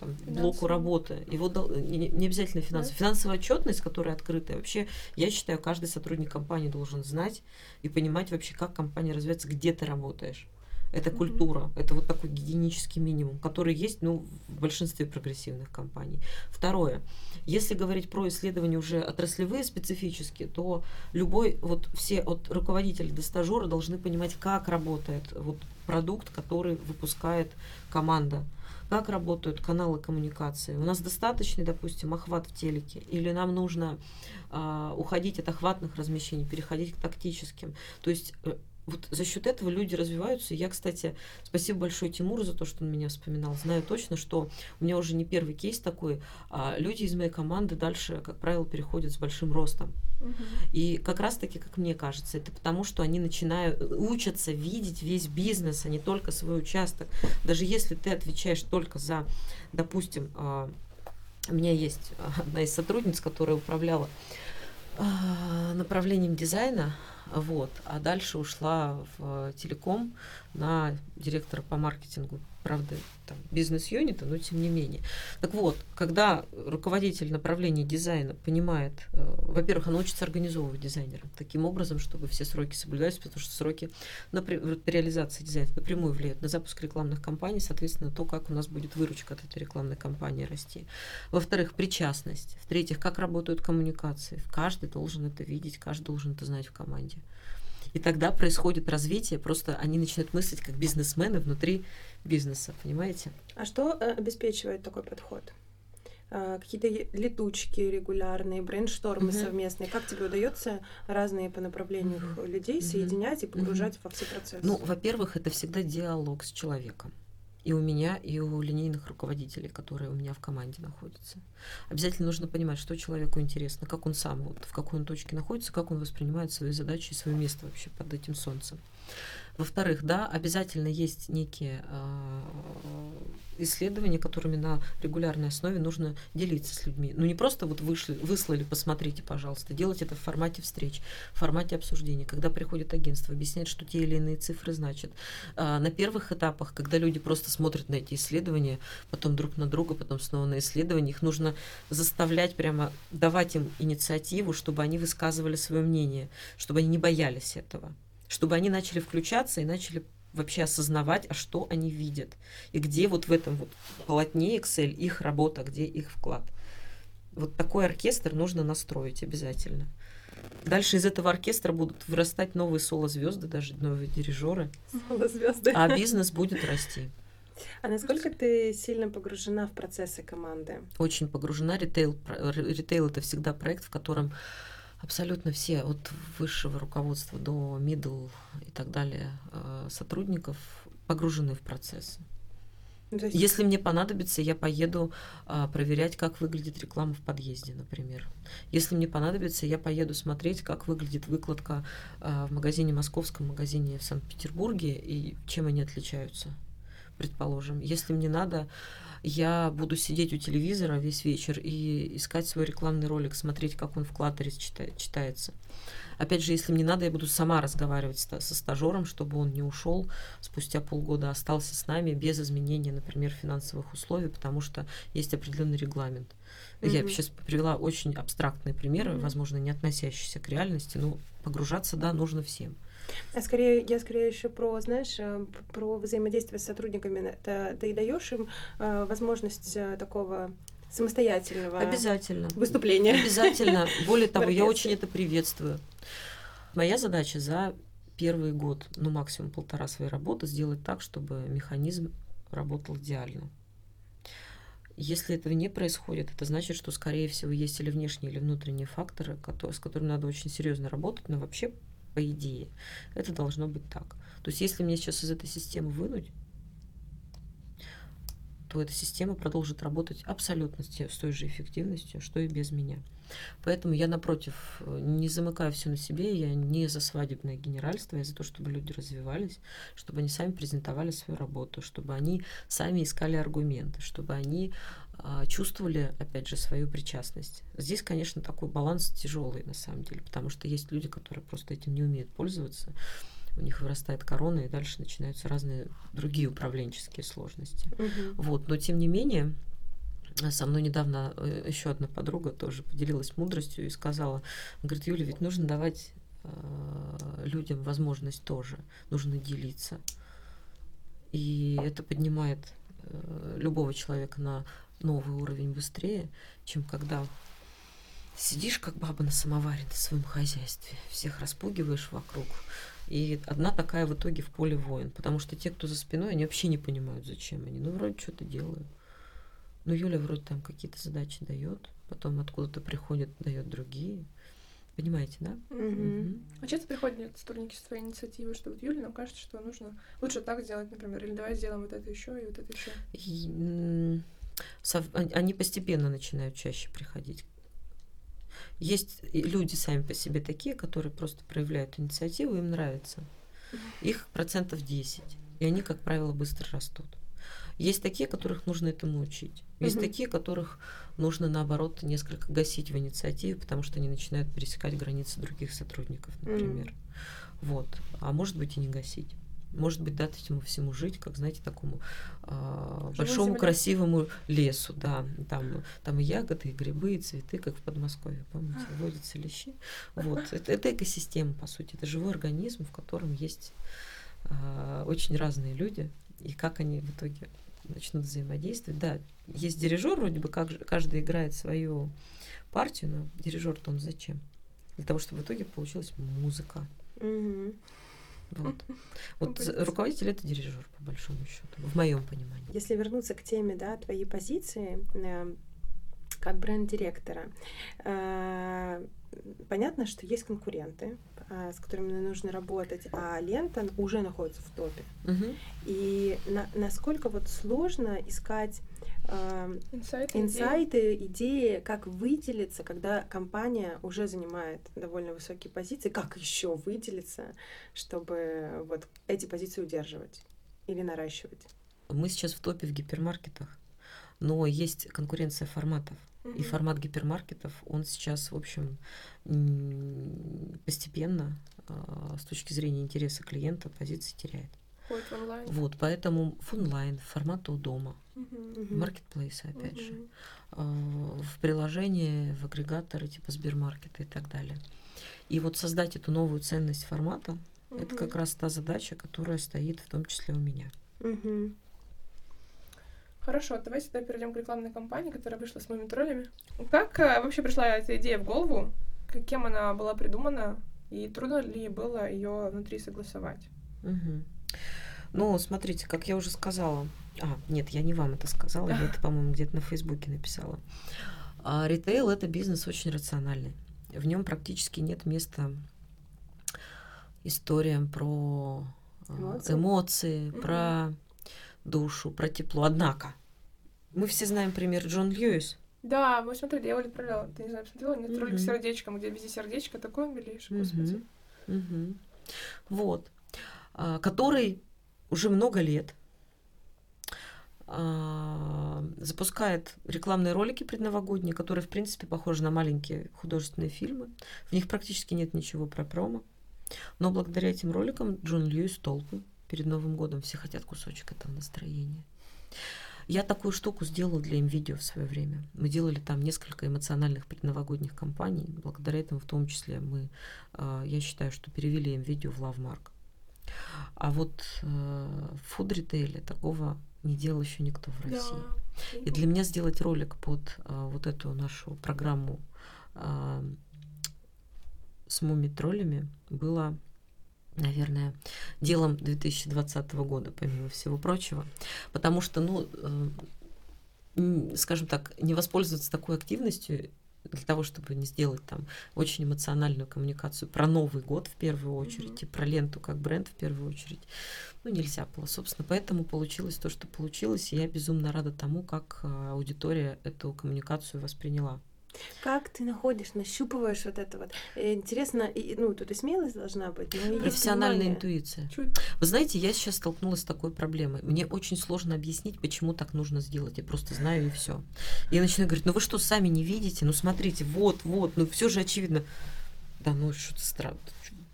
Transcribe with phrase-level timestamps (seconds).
[0.00, 1.26] там, блоку работы.
[1.30, 2.96] Его не, не обязательно финансовая.
[2.98, 7.42] Финансовая отчетность, которая открытая, вообще, я считаю, каждый сотрудник компании должен знать
[7.82, 10.48] и понимать вообще, как компания развивается, где ты работаешь.
[10.96, 16.18] Это культура, это вот такой гигиенический минимум, который есть ну, в большинстве прогрессивных компаний.
[16.48, 17.02] Второе,
[17.44, 20.82] если говорить про исследования уже отраслевые специфические, то
[21.12, 27.52] любой, вот все от руководителя до стажера должны понимать, как работает вот продукт, который выпускает
[27.90, 28.46] команда
[28.88, 30.76] как работают каналы коммуникации.
[30.76, 33.98] У нас достаточный, допустим, охват в телеке, или нам нужно
[34.52, 37.74] э, уходить от охватных размещений, переходить к тактическим.
[38.00, 40.54] То есть э, вот за счет этого люди развиваются.
[40.54, 43.54] Я, кстати, спасибо большое Тимуру за то, что он меня вспоминал.
[43.54, 44.48] Знаю точно, что
[44.80, 46.20] у меня уже не первый кейс такой.
[46.50, 49.92] А люди из моей команды дальше, как правило, переходят с большим ростом.
[50.20, 50.34] Угу.
[50.72, 55.84] И как раз-таки, как мне кажется, это потому, что они начинают учатся видеть весь бизнес,
[55.84, 57.08] а не только свой участок.
[57.44, 59.26] Даже если ты отвечаешь только за,
[59.72, 60.70] допустим, а,
[61.48, 64.08] у меня есть одна из сотрудниц, которая управляла
[64.98, 66.94] а, направлением дизайна
[67.32, 67.70] вот.
[67.84, 70.14] А дальше ушла в телеком
[70.54, 75.00] на директора по маркетингу, правда, там, бизнес-юнита, но тем не менее.
[75.40, 82.00] Так вот, когда руководитель направления дизайна понимает, э, во-первых, он учится организовывать дизайнера таким образом,
[82.00, 83.88] чтобы все сроки соблюдались, потому что сроки
[84.32, 88.96] на реализации дизайна напрямую влияют на запуск рекламных кампаний, соответственно, то, как у нас будет
[88.96, 90.84] выручка от этой рекламной кампании расти.
[91.30, 92.56] Во-вторых, причастность.
[92.62, 94.42] В-третьих, как работают коммуникации.
[94.52, 97.18] Каждый должен это видеть, каждый должен это знать в команде.
[97.96, 101.82] И тогда происходит развитие, просто они начинают мыслить как бизнесмены внутри
[102.26, 103.32] бизнеса, понимаете?
[103.54, 105.54] А что э, обеспечивает такой подход?
[106.30, 109.44] А, какие-то летучки регулярные, брейнштормы uh-huh.
[109.44, 109.88] совместные.
[109.88, 112.46] Как тебе удается разные по направлению uh-huh.
[112.46, 114.00] людей соединять и погружать uh-huh.
[114.04, 114.60] во все процессы?
[114.62, 117.14] Ну, во-первых, это всегда диалог с человеком
[117.66, 121.38] и у меня, и у линейных руководителей, которые у меня в команде находятся.
[121.88, 125.72] Обязательно нужно понимать, что человеку интересно, как он сам, вот, в какой он точке находится,
[125.72, 128.78] как он воспринимает свои задачи и свое место вообще под этим солнцем.
[129.58, 132.40] Во-вторых, да, обязательно есть некие э,
[133.58, 137.12] исследования, которыми на регулярной основе нужно делиться с людьми.
[137.16, 141.00] Ну не просто вот вышли, выслали, посмотрите, пожалуйста, делать это в формате встреч,
[141.32, 145.10] в формате обсуждения, когда приходит агентство, объясняет, что те или иные цифры значат.
[145.56, 148.78] А на первых этапах, когда люди просто смотрят на эти исследования,
[149.10, 151.54] потом друг на друга, потом снова на исследования, их нужно
[151.90, 157.92] заставлять прямо, давать им инициативу, чтобы они высказывали свое мнение, чтобы они не боялись этого
[158.28, 162.36] чтобы они начали включаться и начали вообще осознавать, а что они видят,
[162.72, 163.68] и где вот в этом вот
[164.06, 166.44] полотне Excel их работа, где их вклад.
[167.32, 169.86] Вот такой оркестр нужно настроить обязательно.
[170.64, 174.70] Дальше из этого оркестра будут вырастать новые соло-звезды, даже новые дирижеры.
[175.08, 175.70] Соло-звезды.
[175.74, 177.10] А бизнес будет расти.
[177.82, 180.80] А насколько ты сильно погружена в процессы команды?
[180.98, 181.78] Очень погружена.
[181.78, 182.18] Ритейл,
[182.54, 184.32] ритейл это всегда проект, в котором
[185.00, 188.30] абсолютно все, от высшего руководства до middle
[188.66, 190.56] и так далее, э, сотрудников
[191.06, 192.20] погружены в процессы.
[193.10, 193.34] Ну, есть...
[193.34, 195.12] Если мне понадобится, я поеду
[195.46, 198.28] а, проверять, как выглядит реклама в подъезде, например.
[198.72, 201.84] Если мне понадобится, я поеду смотреть, как выглядит выкладка
[202.20, 206.48] а, в магазине московском, магазине в Санкт-Петербурге и чем они отличаются,
[207.16, 207.80] предположим.
[207.80, 208.66] Если мне надо
[209.28, 214.04] я буду сидеть у телевизора весь вечер и искать свой рекламный ролик, смотреть, как он
[214.04, 215.52] в клаттере читается.
[216.16, 220.08] Опять же, если мне надо, я буду сама разговаривать со стажером, чтобы он не ушел
[220.40, 226.28] спустя полгода, остался с нами без изменения, например, финансовых условий, потому что есть определенный регламент.
[226.80, 226.90] Mm-hmm.
[226.90, 229.20] Я сейчас привела очень абстрактные примеры, mm-hmm.
[229.20, 232.76] возможно, не относящиеся к реальности, но погружаться, да, нужно всем.
[233.34, 237.36] А скорее, я скорее еще про, знаешь, э, про взаимодействие с сотрудниками.
[237.42, 240.50] Ты, ты даешь им э, возможность э, такого
[240.90, 242.48] самостоятельного Обязательно.
[242.54, 243.14] выступления.
[243.14, 243.86] Обязательно.
[244.06, 245.78] Более того, я очень это приветствую.
[246.74, 247.74] Моя задача за
[248.16, 252.12] первый год, ну максимум полтора своей работы, сделать так, чтобы механизм
[252.50, 253.50] работал идеально.
[254.96, 259.36] Если этого не происходит, это значит, что, скорее всего, есть или внешние, или внутренние факторы,
[259.70, 261.72] с которыми надо очень серьезно работать, но вообще
[262.16, 262.68] по идее.
[263.14, 264.16] Это должно быть так.
[264.42, 266.30] То есть если мне сейчас из этой системы вынуть,
[268.70, 272.98] то эта система продолжит работать абсолютно с той же эффективностью, что и без меня.
[273.64, 278.34] Поэтому я, напротив, не замыкаю все на себе, я не за свадебное генеральство, я за
[278.34, 279.58] то, чтобы люди развивались,
[279.94, 284.72] чтобы они сами презентовали свою работу, чтобы они сами искали аргументы, чтобы они
[285.48, 287.62] чувствовали, опять же, свою причастность.
[287.76, 291.94] Здесь, конечно, такой баланс тяжелый на самом деле, потому что есть люди, которые просто этим
[291.94, 292.92] не умеют пользоваться,
[293.56, 297.88] у них вырастает корона, и дальше начинаются разные другие управленческие сложности.
[297.98, 298.34] Мгм.
[298.36, 299.54] Вот, но тем не менее,
[300.50, 304.42] со мной недавно э, еще одна подруга тоже поделилась мудростью и сказала,
[304.82, 306.12] говорит, Юля, ведь нужно давать
[306.44, 308.78] э, людям возможность тоже,
[309.10, 309.98] нужно делиться.
[311.32, 312.58] И это поднимает
[313.04, 314.66] э, любого человека на
[315.00, 316.28] новый уровень быстрее,
[316.64, 317.26] чем когда
[318.36, 322.46] сидишь как баба на самоваре на своем хозяйстве, всех распугиваешь вокруг.
[323.08, 326.44] И одна такая в итоге в поле воин, потому что те, кто за спиной, они
[326.44, 327.78] вообще не понимают, зачем они.
[327.78, 328.86] Ну, вроде что-то делают.
[329.84, 334.24] Ну, Юля вроде там какие-то задачи дает, потом откуда-то приходит, дает другие.
[334.96, 335.56] Понимаете, да?
[335.70, 336.06] Мгм.
[336.06, 336.44] Мгм.
[336.62, 340.40] А часто приходят сотрудники с твоей инициативы, что вот Юля, нам кажется, что нужно лучше
[340.40, 342.90] так сделать, например, или давай сделаем вот это еще и вот это еще.
[343.12, 344.20] И,
[345.12, 347.44] они постепенно начинают чаще приходить.
[348.78, 353.22] Есть люди сами по себе такие, которые просто проявляют инициативу, им нравится.
[354.00, 355.22] Их процентов 10.
[355.60, 357.06] И они, как правило, быстро растут.
[357.78, 359.62] Есть такие, которых нужно этому учить.
[359.80, 360.04] Есть Мгм.
[360.06, 360.78] такие, которых
[361.18, 366.94] нужно, наоборот, несколько гасить в инициативе, потому что они начинают пересекать границы других сотрудников, например.
[367.60, 367.88] Вот.
[368.20, 369.34] А может быть и не гасить.
[369.76, 372.00] Может быть, дать этому всему жить, как, знаете, такому
[372.46, 373.60] Живой большому земле.
[373.60, 375.26] красивому лесу, да.
[375.48, 379.74] Там, там и ягоды, и грибы, и цветы, как в Подмосковье, помните, водятся лещи.
[380.14, 380.52] Вот.
[380.52, 381.94] Это, это экосистема, по сути.
[381.94, 383.72] Это живой организм, в котором есть
[384.44, 386.10] а, очень разные люди.
[386.40, 387.48] И как они в итоге
[387.88, 389.00] начнут взаимодействовать.
[389.00, 392.10] Да, есть дирижер, вроде бы как, каждый играет свою
[392.72, 394.40] партию, но дирижер-то он зачем?
[394.96, 396.86] Для того, чтобы в итоге получилась музыка.
[397.20, 397.74] Мгм.
[398.50, 398.74] Вот.
[399.38, 402.66] Вот руководитель это дирижер, по большому счету, в моем понимании.
[402.72, 405.54] Если вернуться к теме, да, твоей позиции э,
[406.40, 407.50] как бренд-директора,
[408.04, 409.04] э,
[409.68, 411.16] понятно, что есть конкуренты,
[411.48, 415.02] а, с которыми нужно работать, а лента уже находится в топе.
[415.24, 415.54] Мгм.
[415.84, 418.80] И на- насколько вот сложно искать
[419.28, 420.42] э, Инсайты, идеи.
[420.42, 427.54] инсайты, идеи, как выделиться, когда компания уже занимает довольно высокие позиции, как еще выделиться,
[427.94, 430.42] чтобы вот эти позиции удерживать
[430.86, 431.60] или наращивать.
[432.08, 433.78] Мы сейчас в топе в гипермаркетах,
[434.40, 436.16] но есть конкуренция форматов.
[436.54, 438.98] И формат гипермаркетов, он сейчас, в общем,
[440.84, 441.58] постепенно
[441.88, 444.70] а, с точки зрения интереса клиента позиции теряет.
[445.08, 445.66] Ходит в онлайн.
[445.68, 448.16] Вот, поэтому в онлайн, формат у дома.
[448.34, 448.98] Мгм.
[448.98, 450.28] маркетплейсы, опять же, Мгм.
[450.72, 450.82] а,
[451.42, 454.78] в приложение, в агрегаторы типа Сбермаркета и так далее.
[455.48, 457.56] И вот создать эту новую ценность формата,
[457.90, 458.16] это Мгм.
[458.16, 460.90] как раз та задача, которая стоит в том числе у меня.
[461.20, 461.76] Мгм.
[463.40, 466.46] Хорошо, давайте тогда перейдем к рекламной кампании, которая вышла с моими троллями.
[466.90, 468.92] Как э, вообще пришла эта идея в голову?
[469.46, 470.76] Кем она была придумана?
[471.10, 473.68] И трудно ли было ее внутри согласовать?
[474.02, 474.44] Мгм.
[475.32, 477.06] Ну, смотрите, как я уже сказала.
[477.42, 480.78] А, нет, я не вам это сказала, я это, по-моему, где-то на Фейсбуке написала.
[481.62, 483.74] А, ритейл это бизнес очень рациональный.
[484.10, 485.70] В нем практически нет места
[487.44, 488.86] историям про
[489.28, 489.72] а, Эмоции.
[489.74, 490.60] эмоции, Мгм.
[490.60, 491.12] про
[491.84, 492.84] душу, про тепло.
[492.84, 493.34] Однако,
[494.14, 495.76] мы все знаем пример Джон Льюис.
[496.02, 497.48] Да, мы смотрели, я Оля отправляла.
[497.56, 498.14] Ты не знаю, посмотрела?
[498.16, 498.58] Нет, ролик Мгм.
[498.58, 501.24] с сердечком, где везде сердечко, такой он милейший, господи.
[501.66, 502.18] Мгм.
[502.88, 503.28] Вот.
[503.98, 504.82] А, Который
[505.30, 506.14] уже много лет
[507.86, 514.28] а, запускает рекламные ролики предновогодние, которые, в принципе, похожи на маленькие художественные фильмы.
[514.66, 516.42] В них практически нет ничего про промо.
[517.18, 522.22] Но благодаря этим роликам Джон Льюис толпы перед Новым годом все хотят кусочек этого настроения.
[523.28, 525.66] Я такую штуку сделала для видео в свое время.
[525.72, 528.66] Мы делали там несколько эмоциональных предновогодних кампаний.
[528.84, 530.28] Благодаря этому, в том числе, мы,
[530.74, 533.10] а, я считаю, что перевели им видео в Лавмарк.
[534.14, 538.62] А вот э, фуд-ритейле такого не делал еще никто в России.
[539.12, 539.18] Да.
[539.18, 542.60] И для меня сделать ролик под а, вот эту нашу программу
[543.14, 543.62] а,
[545.26, 546.96] с муми-троллями было,
[547.76, 548.34] наверное,
[548.80, 551.66] делом 2020 года, помимо всего прочего.
[552.12, 552.86] Потому что, ну,
[554.36, 557.10] э, скажем так, не воспользоваться такой активностью
[557.52, 562.30] для того, чтобы не сделать там очень эмоциональную коммуникацию про Новый год в первую очередь
[562.30, 562.38] Мгм.
[562.42, 564.20] и про ленту как бренд в первую очередь,
[564.84, 565.46] ну, нельзя было.
[565.46, 570.52] Собственно, поэтому получилось то, что получилось, и я безумно рада тому, как а, аудитория эту
[570.52, 571.80] коммуникацию восприняла.
[572.42, 574.50] Как ты находишь, нащупываешь вот это вот?
[574.74, 578.68] Э, интересно, и, ну, тут и смелость должна быть, но Профессиональная интуиция.
[578.76, 581.22] Вы знаете, я сейчас столкнулась с такой проблемой.
[581.22, 583.78] Мне очень сложно объяснить, почему так нужно сделать.
[583.78, 584.82] Я просто знаю и все.
[585.30, 587.04] Я начинаю говорить, ну вы что, сами не видите?
[587.04, 589.22] Ну смотрите, вот, вот, ну все же очевидно.
[590.00, 590.98] Да ну что-то странно.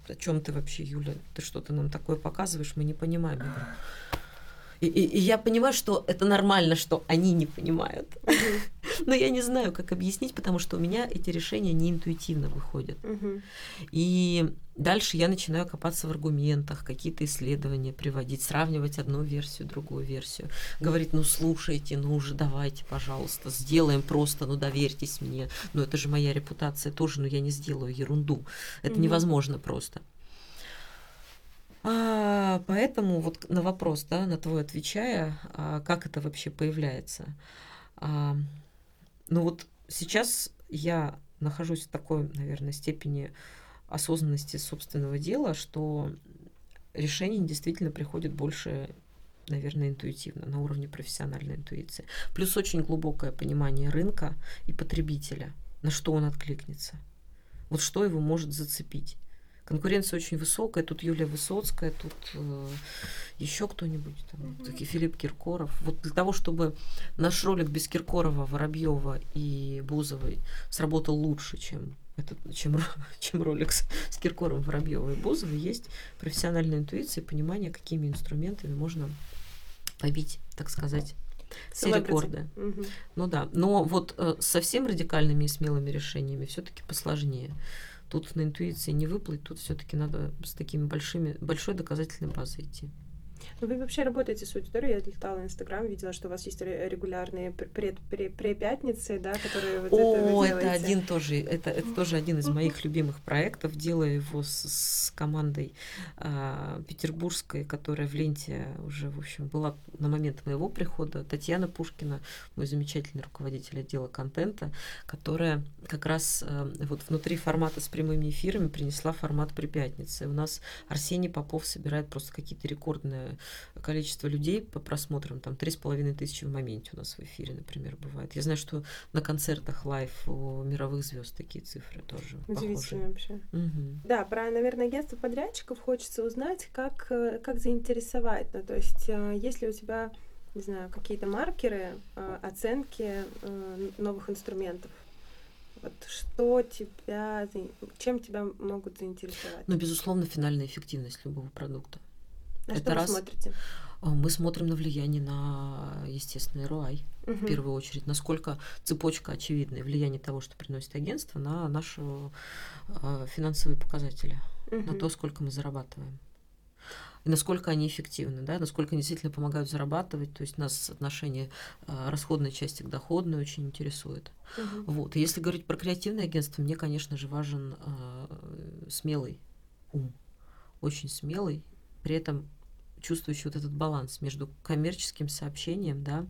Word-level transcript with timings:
О 0.09 0.15
чем 0.15 0.41
ты 0.41 0.53
вообще, 0.53 0.83
Юля? 0.83 1.15
Ты 1.35 1.43
что-то 1.43 1.73
нам 1.73 1.89
такое 1.89 2.17
показываешь, 2.17 2.73
мы 2.77 2.85
не 2.85 2.93
понимаем. 2.93 3.39
Я 3.39 3.45
говорю, 3.45 3.67
и, 4.83 4.87
и, 4.87 5.05
и 5.05 5.21
я 5.21 5.39
понимаю, 5.39 5.73
что 5.73 6.05
это 6.09 6.25
нормально, 6.25 6.75
что 6.75 7.05
они 7.07 7.33
не 7.33 7.47
понимают. 7.47 8.09
Но 9.07 9.15
я 9.15 9.31
не 9.31 9.43
знаю, 9.43 9.73
как 9.73 9.93
объяснить, 9.93 10.35
потому 10.35 10.59
что 10.59 10.77
у 10.77 10.81
меня 10.81 11.07
эти 11.09 11.31
решения 11.31 11.73
не 11.73 11.91
интуитивно 11.91 12.49
выходят. 12.49 12.99
И 13.91 14.51
дальше 14.77 15.17
я 15.17 15.29
начинаю 15.29 15.67
копаться 15.67 16.07
в 16.07 16.11
аргументах, 16.11 16.85
какие-то 16.85 17.25
исследования 17.25 17.93
приводить, 17.93 18.43
сравнивать 18.43 18.99
одну 18.99 19.23
версию, 19.23 19.69
другую 19.69 20.05
версию. 20.05 20.49
Говорить, 20.81 21.13
ну 21.13 21.23
слушайте, 21.23 21.97
ну 21.97 22.15
уже 22.15 22.35
давайте, 22.35 22.85
пожалуйста, 22.85 23.51
сделаем 23.51 24.03
просто, 24.03 24.47
ну 24.47 24.57
доверьтесь 24.57 25.21
мне. 25.21 25.49
Ну 25.73 25.83
это 25.83 25.97
же 25.97 26.09
моя 26.09 26.33
репутация 26.33 26.93
тоже, 26.93 27.21
но 27.21 27.27
я 27.27 27.41
не 27.41 27.51
сделаю 27.51 27.95
ерунду. 27.95 28.45
Это 28.83 28.99
невозможно 28.99 29.59
просто. 29.59 30.01
А, 31.85 32.63
поэтому 32.67 33.21
вот 33.21 33.49
на 33.49 33.61
вопрос, 33.61 34.05
да, 34.05 34.27
на 34.27 34.39
твой 34.39 34.63
отвечая, 34.63 35.39
а, 35.53 35.81
как 35.81 36.07
это 36.07 36.21
вообще 36.21 36.51
появляется. 36.51 37.27
А, 37.97 38.37
ну 39.33 39.43
вот 39.43 39.67
сейчас 39.89 40.51
я 40.69 41.19
нахожусь 41.41 41.85
в 41.85 41.89
такой, 41.89 42.29
наверное, 42.35 42.73
степени 42.73 43.33
осознанности 43.89 44.59
собственного 44.59 45.19
дела, 45.19 45.55
что 45.55 46.13
решение 46.93 47.41
действительно 47.41 47.91
приходит 47.91 48.35
больше, 48.35 48.95
наверное, 49.49 49.89
интуитивно, 49.89 50.47
на 50.47 50.61
уровне 50.61 50.87
профессиональной 50.87 51.57
интуиции. 51.57 52.05
Плюс 52.35 52.57
очень 52.59 52.83
глубокое 52.83 53.33
понимание 53.33 53.89
рынка 53.89 54.35
и 54.67 54.73
потребителя, 54.75 55.55
на 55.81 55.91
что 55.91 56.13
он 56.13 56.25
откликнется. 56.25 56.97
Вот 57.71 57.81
что 57.81 58.05
его 58.05 58.21
может 58.21 58.53
зацепить. 58.53 59.17
Конкуренция 59.65 60.17
очень 60.19 60.39
высокая. 60.39 60.83
Тут 60.85 61.03
Юлия 61.03 61.27
Высоцкая, 61.27 61.93
тут 61.93 62.13
еще 63.39 63.69
кто-нибудь, 63.69 64.17
там, 64.31 64.41
Мгм. 64.41 64.65
такие 64.65 64.87
Филипп 64.87 65.17
Киркоров. 65.17 65.71
Вот 65.83 66.01
для 66.03 66.13
того, 66.13 66.33
чтобы 66.33 66.75
наш 67.17 67.45
ролик 67.45 67.69
без 67.69 67.89
Киркорова, 67.89 68.47
Воробьева 68.47 69.21
и 69.35 69.83
Бузовой 69.85 70.39
сработал 70.71 71.15
лучше, 71.15 71.57
чем 71.59 71.97
этот, 72.17 72.39
чем, 72.55 72.79
чем 73.21 73.43
ролик 73.43 73.73
с, 73.73 73.85
с 74.11 74.19
Киркоровым, 74.19 74.63
Воробьевой 74.63 75.15
и 75.15 75.17
Бузовой, 75.17 75.59
есть 75.59 75.87
профессиональная 76.19 76.79
интуиция 76.79 77.23
и 77.23 77.27
понимание, 77.27 77.71
какими 77.71 78.09
инструментами 78.09 78.75
можно 78.75 79.09
побить, 79.99 80.41
так 80.57 80.69
сказать, 80.71 81.15
все 81.73 81.95
рекорды. 81.95 82.49
Мгм. 82.57 82.85
Ну 83.17 83.27
да, 83.27 83.49
но 83.53 83.85
вот 83.85 84.15
э, 84.17 84.37
совсем 84.41 84.87
радикальными 84.87 85.45
и 85.45 85.49
смелыми 85.49 85.91
решениями 85.91 86.47
все-таки 86.47 86.83
посложнее. 86.87 87.55
Тут 88.13 88.37
на 88.37 88.43
интуиции 88.43 88.91
не 88.91 89.07
выплыть, 89.07 89.43
тут 89.43 89.59
все-таки 89.59 89.97
надо 89.97 90.35
с 90.45 90.53
такими 90.53 90.85
большими, 90.85 91.39
большой 91.41 91.73
доказательной 91.73 92.31
базой 92.31 92.65
идти. 92.65 92.91
Ну, 93.61 93.69
вы 93.69 93.79
вообще 93.79 94.03
работаете 94.03 94.47
с 94.47 94.55
аудиторией. 94.55 94.95
Я 94.95 94.99
летала 94.99 95.39
в 95.39 95.45
Инстаграм, 95.45 95.87
видела, 95.87 96.13
что 96.13 96.29
у 96.29 96.31
вас 96.31 96.45
есть 96.47 96.61
ре- 96.63 96.89
регулярные 96.89 97.53
пре-пятницы, 97.53 99.19
да, 99.19 99.33
которые 99.35 99.81
вот 99.81 99.93
это 99.93 99.97
О, 99.97 100.39
вы 100.39 100.47
это 100.47 100.73
один 100.73 101.03
тоже, 101.03 101.37
это, 101.37 101.71
это 101.71 101.95
тоже 101.95 102.17
один 102.17 102.39
из 102.39 102.49
моих 102.49 102.85
любимых 102.85 103.21
проектов. 103.21 103.75
Делаю 103.75 104.17
его 104.17 104.43
с, 104.43 104.67
с 104.69 105.11
командой 105.15 105.75
а, 106.17 106.83
петербургской, 106.89 107.65
которая 107.65 108.09
в 108.09 108.15
ленте 108.15 108.67
уже, 108.87 109.11
в 109.11 109.19
общем, 109.19 109.49
была 109.49 109.77
на 109.99 110.09
момент 110.09 110.45
моего 110.47 110.69
прихода. 110.69 111.25
Татьяна 111.25 111.69
Пушкина, 111.69 112.21
мой 112.57 112.67
замечательный 112.67 113.23
руководитель 113.23 113.81
отдела 113.81 114.09
контента, 114.09 114.73
которая 115.07 115.65
как 115.87 116.07
раз 116.07 116.45
а, 116.47 116.71
вот 116.81 117.03
внутри 117.09 117.37
формата 117.37 117.81
с 117.81 117.89
прямыми 117.89 118.31
эфирами 118.31 118.69
принесла 118.69 119.13
формат 119.13 119.53
при 119.53 119.67
пятнице. 119.67 120.27
У 120.27 120.33
нас 120.33 120.61
Арсений 120.89 121.31
Попов 121.31 121.67
собирает 121.67 122.09
просто 122.09 122.33
какие-то 122.33 122.69
рекордные 122.69 123.32
количество 123.81 124.27
людей 124.29 124.63
по 124.63 124.81
просмотрам, 124.81 125.41
там 125.41 125.57
три 125.57 125.71
с 125.71 125.77
половиной 125.77 126.15
тысячи 126.15 126.45
в 126.45 126.51
моменте 126.51 126.91
у 126.95 126.97
нас 126.97 127.15
в 127.17 127.21
эфире, 127.21 127.55
например, 127.55 127.97
бывает. 127.97 128.35
Я 128.35 128.43
знаю, 128.43 128.57
что 128.57 128.85
на 129.13 129.21
концертах 129.21 129.85
live 129.85 130.11
у 130.29 130.63
мировых 130.63 131.05
звезд 131.05 131.37
такие 131.37 131.65
цифры 131.65 132.03
тоже 132.03 132.39
Удивительно 132.49 132.75
похожие. 132.75 133.09
вообще. 133.09 133.41
Мгм. 133.53 134.01
Да, 134.05 134.25
про, 134.25 134.51
наверное, 134.51 134.87
агентство 134.87 135.17
подрядчиков 135.17 135.79
хочется 135.81 136.25
узнать, 136.25 136.69
как, 136.73 137.07
э, 137.11 137.39
как 137.43 137.59
заинтересовать. 137.61 138.47
Ну, 138.53 138.63
то 138.63 138.77
есть, 138.77 139.09
э, 139.09 139.39
есть 139.41 139.63
ли 139.63 139.69
у 139.69 139.73
тебя, 139.73 140.11
не 140.55 140.63
знаю, 140.63 140.91
какие-то 140.91 141.27
маркеры, 141.27 141.93
э, 142.17 142.39
оценки 142.43 143.25
э, 143.43 143.91
новых 143.99 144.31
инструментов? 144.31 144.91
Вот 145.83 145.93
что 146.07 146.63
тебя, 146.63 147.49
чем 147.99 148.21
тебя 148.21 148.45
могут 148.61 148.99
заинтересовать? 148.99 149.67
Ну, 149.67 149.77
безусловно, 149.77 150.25
финальная 150.27 150.67
эффективность 150.67 151.19
любого 151.25 151.49
продукта. 151.49 151.99
На 152.67 152.73
это 152.73 152.81
что 152.83 152.95
раз. 152.95 153.09
вы 153.11 153.17
смотрите? 153.17 153.53
А 154.01 154.09
Мы 154.11 154.31
смотрим 154.31 154.67
на 154.67 154.75
влияние 154.75 155.23
на, 155.23 156.05
естественно, 156.09 156.63
ROI 156.63 157.03
в 157.25 157.31
Мгм. 157.31 157.47
первую 157.47 157.73
очередь, 157.75 158.07
насколько 158.07 158.59
цепочка 158.83 159.33
очевидная, 159.33 159.85
влияние 159.85 160.19
того, 160.19 160.41
что 160.41 160.57
приносит 160.57 160.95
агентство, 160.97 161.39
на 161.39 161.69
наши 161.69 162.03
а, 162.89 163.27
финансовые 163.27 163.79
показатели. 163.79 164.41
на 164.71 164.79
Мгм. 164.79 164.99
то, 164.99 165.09
сколько 165.11 165.43
мы 165.45 165.51
зарабатываем. 165.51 166.19
И 167.25 167.29
насколько 167.29 167.71
они 167.71 167.87
эффективны, 167.87 168.43
да, 168.43 168.59
насколько 168.59 168.93
они 168.93 169.03
действительно 169.03 169.31
помогают 169.31 169.71
зарабатывать. 169.71 170.35
То 170.35 170.43
есть 170.43 170.59
нас 170.59 170.75
соотношение 170.75 171.51
а, 171.87 172.11
расходной 172.11 172.51
части 172.51 172.83
к 172.83 172.89
доходной 172.89 173.41
очень 173.41 173.67
интересует. 173.67 174.33
Мгм. 174.57 174.85
Вот. 174.87 175.15
И 175.17 175.21
если 175.21 175.41
говорить 175.41 175.67
про 175.67 175.77
креативное 175.77 176.25
агентство, 176.25 176.63
мне, 176.63 176.75
конечно 176.75 177.17
же, 177.17 177.29
важен 177.29 177.77
а, 177.81 178.89
смелый 178.89 179.39
ум. 179.93 180.13
Очень 180.81 181.09
смелый, 181.09 181.63
при 182.03 182.17
этом 182.17 182.49
чувствующий 183.01 183.45
вот 183.45 183.57
этот 183.57 183.73
баланс 183.73 184.21
между 184.21 184.49
коммерческим 184.63 185.29
сообщением, 185.29 186.03
да, 186.03 186.27